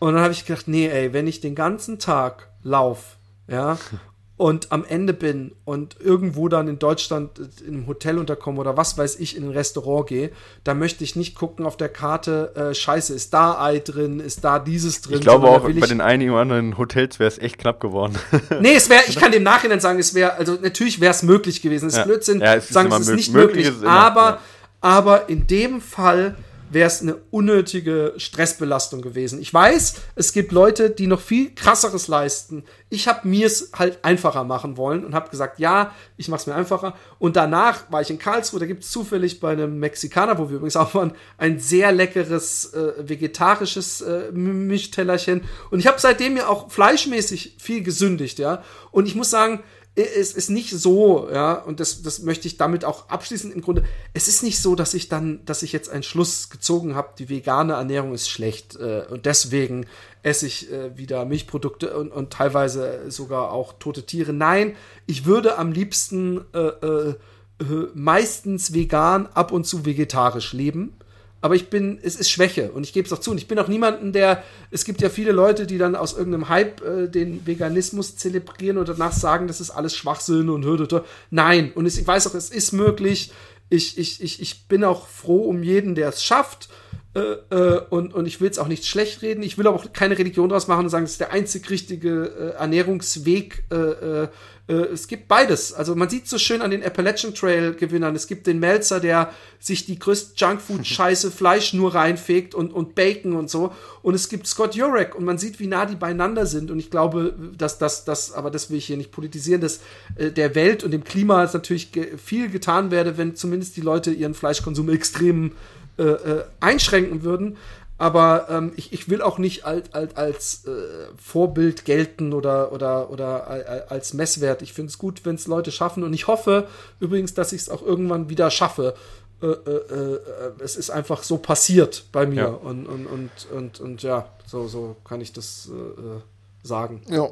[0.00, 3.78] Und dann habe ich gedacht, nee, ey, wenn ich den ganzen Tag lauf, ja,
[4.36, 8.98] und am Ende bin und irgendwo dann in Deutschland in einem Hotel unterkomme oder was
[8.98, 10.30] weiß ich in ein Restaurant gehe,
[10.64, 14.42] da möchte ich nicht gucken auf der Karte, äh, scheiße, ist da Ei drin, ist
[14.42, 15.18] da dieses drin.
[15.18, 18.18] Ich glaube auch, bei den einigen oder anderen Hotels wäre es echt knapp geworden.
[18.60, 21.62] nee, es wäre, ich kann dem Nachhinein sagen, es wäre, also natürlich wäre es möglich
[21.62, 21.86] gewesen.
[21.86, 22.04] Es ist Ja.
[22.04, 24.38] Blödsinn, Ja, es ist sagen es ist nicht möglich möglich, ist immer, aber, ja.
[24.80, 26.34] aber in dem Fall
[26.70, 29.40] wäre es eine unnötige Stressbelastung gewesen.
[29.40, 32.64] Ich weiß, es gibt Leute, die noch viel krasseres leisten.
[32.88, 36.46] Ich habe mir es halt einfacher machen wollen und habe gesagt, ja, ich mache es
[36.46, 36.94] mir einfacher.
[37.18, 40.56] Und danach war ich in Karlsruhe, da gibt es zufällig bei einem Mexikaner, wo wir
[40.56, 45.42] übrigens auch waren, ein sehr leckeres äh, vegetarisches äh, Mischtellerchen.
[45.70, 48.62] Und ich habe seitdem ja auch fleischmäßig viel gesündigt, ja.
[48.90, 49.62] Und ich muss sagen,
[49.96, 53.52] es ist nicht so, ja, und das, das möchte ich damit auch abschließen.
[53.52, 56.96] Im Grunde, es ist nicht so, dass ich dann, dass ich jetzt einen Schluss gezogen
[56.96, 59.86] habe, die vegane Ernährung ist schlecht äh, und deswegen
[60.24, 64.32] esse ich äh, wieder Milchprodukte und, und teilweise sogar auch tote Tiere.
[64.32, 64.74] Nein,
[65.06, 67.14] ich würde am liebsten äh, äh,
[67.60, 70.96] äh, meistens vegan, ab und zu vegetarisch leben
[71.44, 73.30] aber ich bin, es ist Schwäche und ich gebe es auch zu.
[73.30, 76.48] Und ich bin auch niemanden, der, es gibt ja viele Leute, die dann aus irgendeinem
[76.48, 81.04] Hype äh, den Veganismus zelebrieren und danach sagen, das ist alles Schwachsinn und hörte.
[81.28, 83.30] Nein, und ich weiß auch, es ist möglich.
[83.68, 86.70] Ich, ich, ich, ich bin auch froh um jeden, der es schafft.
[87.14, 89.42] Äh, äh, und, und ich will es auch nicht schlecht reden.
[89.42, 92.54] Ich will aber auch keine Religion draus machen und sagen, das ist der einzig richtige
[92.56, 93.64] äh, Ernährungsweg.
[93.70, 94.28] Äh, äh,
[94.66, 95.72] äh, es gibt beides.
[95.72, 98.16] Also man sieht so schön an den Appalachian Trail Gewinnern.
[98.16, 103.34] Es gibt den Melzer, der sich die größte Junkfood-Scheiße Fleisch nur reinfegt und, und Bacon
[103.34, 103.72] und so.
[104.02, 106.72] Und es gibt Scott Jurek und man sieht, wie nah die beieinander sind.
[106.72, 109.80] Und ich glaube, dass das, das, aber das will ich hier nicht politisieren, dass
[110.16, 113.82] äh, der Welt und dem Klima ist natürlich ge viel getan werde, wenn zumindest die
[113.82, 115.52] Leute ihren Fleischkonsum extrem
[115.98, 117.56] äh, äh, einschränken würden.
[117.96, 120.70] Aber ähm, ich, ich will auch nicht als, als, als äh,
[121.16, 124.62] Vorbild gelten oder, oder, oder al- al- als Messwert.
[124.62, 126.02] Ich finde es gut, wenn es Leute schaffen.
[126.02, 126.66] Und ich hoffe
[126.98, 128.94] übrigens, dass ich es auch irgendwann wieder schaffe.
[129.40, 130.20] Äh, äh, äh,
[130.58, 132.36] es ist einfach so passiert bei mir.
[132.42, 132.46] Ja.
[132.46, 136.20] Und, und, und, und, und ja, so, so kann ich das äh, äh,
[136.64, 137.00] sagen.
[137.08, 137.28] Ja.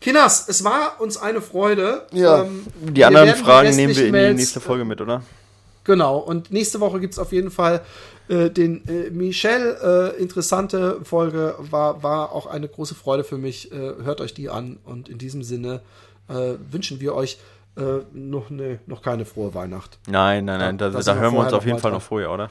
[0.00, 2.06] Kinas, es war uns eine Freude.
[2.12, 2.44] Ja.
[2.44, 5.22] Ähm, Die anderen Fragen nehmen wir in die nächste Folge mit, oder?
[5.86, 7.80] Genau, und nächste Woche gibt es auf jeden Fall
[8.28, 9.76] äh, den äh, Michel.
[9.80, 13.70] Äh, interessante Folge, war, war auch eine große Freude für mich.
[13.70, 15.80] Äh, hört euch die an und in diesem Sinne
[16.28, 17.38] äh, wünschen wir euch
[17.76, 19.98] äh, noch, ne, noch keine frohe Weihnacht.
[20.08, 22.50] Nein, nein, nein, da, da wir hören wir uns auf jeden Fall noch vorher, oder?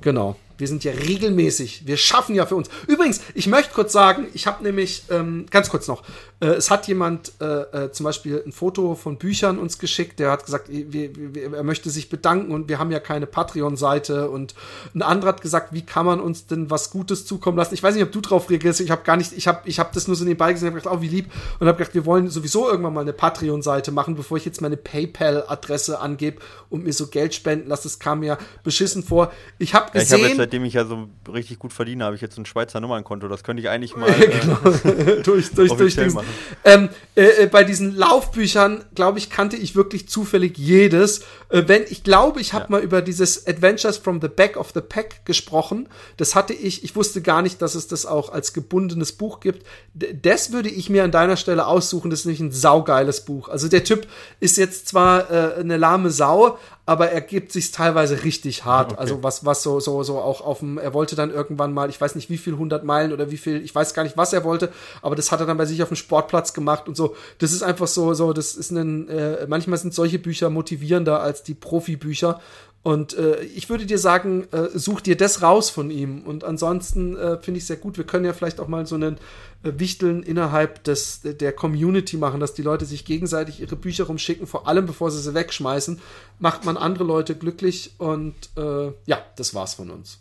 [0.00, 0.36] Genau.
[0.56, 1.86] Wir sind ja regelmäßig.
[1.86, 2.70] Wir schaffen ja für uns.
[2.86, 6.04] Übrigens, ich möchte kurz sagen, ich habe nämlich, ähm, ganz kurz noch,
[6.46, 7.44] es hat jemand äh,
[7.84, 11.62] äh, zum Beispiel ein Foto von Büchern uns geschickt, der hat gesagt, wir, wir, er
[11.62, 14.54] möchte sich bedanken und wir haben ja keine Patreon-Seite und
[14.94, 17.74] ein anderer hat gesagt, wie kann man uns denn was Gutes zukommen lassen?
[17.74, 19.92] Ich weiß nicht, ob du drauf reagierst, ich habe gar nicht, ich habe ich hab
[19.92, 21.30] das nur so nebenbei gesehen, habe gedacht, oh, wie lieb
[21.60, 24.76] und habe gedacht, wir wollen sowieso irgendwann mal eine Patreon-Seite machen, bevor ich jetzt meine
[24.76, 26.40] PayPal-Adresse angebe
[26.70, 27.84] und mir so Geld spenden lasse.
[27.84, 29.32] Das kam mir beschissen vor.
[29.58, 32.16] Ich habe Ja, ich habe jetzt, gesehen, seitdem ich ja so richtig gut verdiene, habe
[32.16, 33.28] ich jetzt ein Schweizer Nummernkonto.
[33.28, 36.31] Das könnte ich eigentlich mal äh, durch, durch, durch diesen, machen.
[36.64, 41.20] Ähm, äh, äh, bei diesen Laufbüchern, glaube ich, kannte ich wirklich zufällig jedes.
[41.50, 42.70] Äh, wenn ich glaube, ich habe Ja.
[42.70, 45.88] mal über dieses Adventures from the Back of the Pack gesprochen.
[46.16, 49.66] Das hatte ich, ich wusste gar nicht, dass es das auch als gebundenes Buch gibt.
[49.94, 52.10] D das würde ich mir an deiner Stelle aussuchen.
[52.10, 53.48] Das ist nämlich ein saugeiles Buch.
[53.48, 54.06] Also der Typ
[54.40, 58.92] ist jetzt zwar äh, eine lahme Sau, aber er gibt sich teilweise richtig hart.
[58.92, 59.00] Okay.
[59.00, 62.00] Also was, was so, so, so auch auf dem, er wollte dann irgendwann mal, ich
[62.00, 64.42] weiß nicht wie viel, 100 Meilen oder wie viel, ich weiß gar nicht, was er
[64.42, 67.14] wollte, aber das hat er dann bei sich auf dem Sportplatz gemacht und so.
[67.38, 71.44] Das ist einfach so, so, das ist ein, äh, manchmal sind solche Bücher motivierender als
[71.44, 72.40] die Profibücher.
[72.82, 76.22] Und äh, ich würde dir sagen, äh, such dir das raus von ihm.
[76.22, 77.96] Und ansonsten äh, finde ich sehr gut.
[77.96, 79.18] Wir können ja vielleicht auch mal so einen
[79.62, 84.66] Wichteln innerhalb des, der Community machen, dass die Leute sich gegenseitig ihre Bücher rumschicken, vor
[84.66, 86.00] allem bevor sie sie wegschmeißen.
[86.38, 87.92] Macht man andere Leute glücklich.
[87.98, 90.18] Und äh, ja, das war's von uns.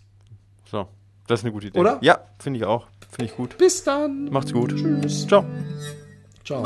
[0.69, 0.87] So,
[1.27, 1.79] das ist eine gute Idee.
[1.79, 1.97] Oder?
[2.01, 2.87] Ja, finde ich auch.
[3.09, 3.57] Finde ich gut.
[3.57, 4.25] Bis dann.
[4.31, 4.75] Macht's gut.
[4.75, 5.27] Tschüss.
[5.27, 5.45] Ciao.
[6.45, 6.63] Ciao.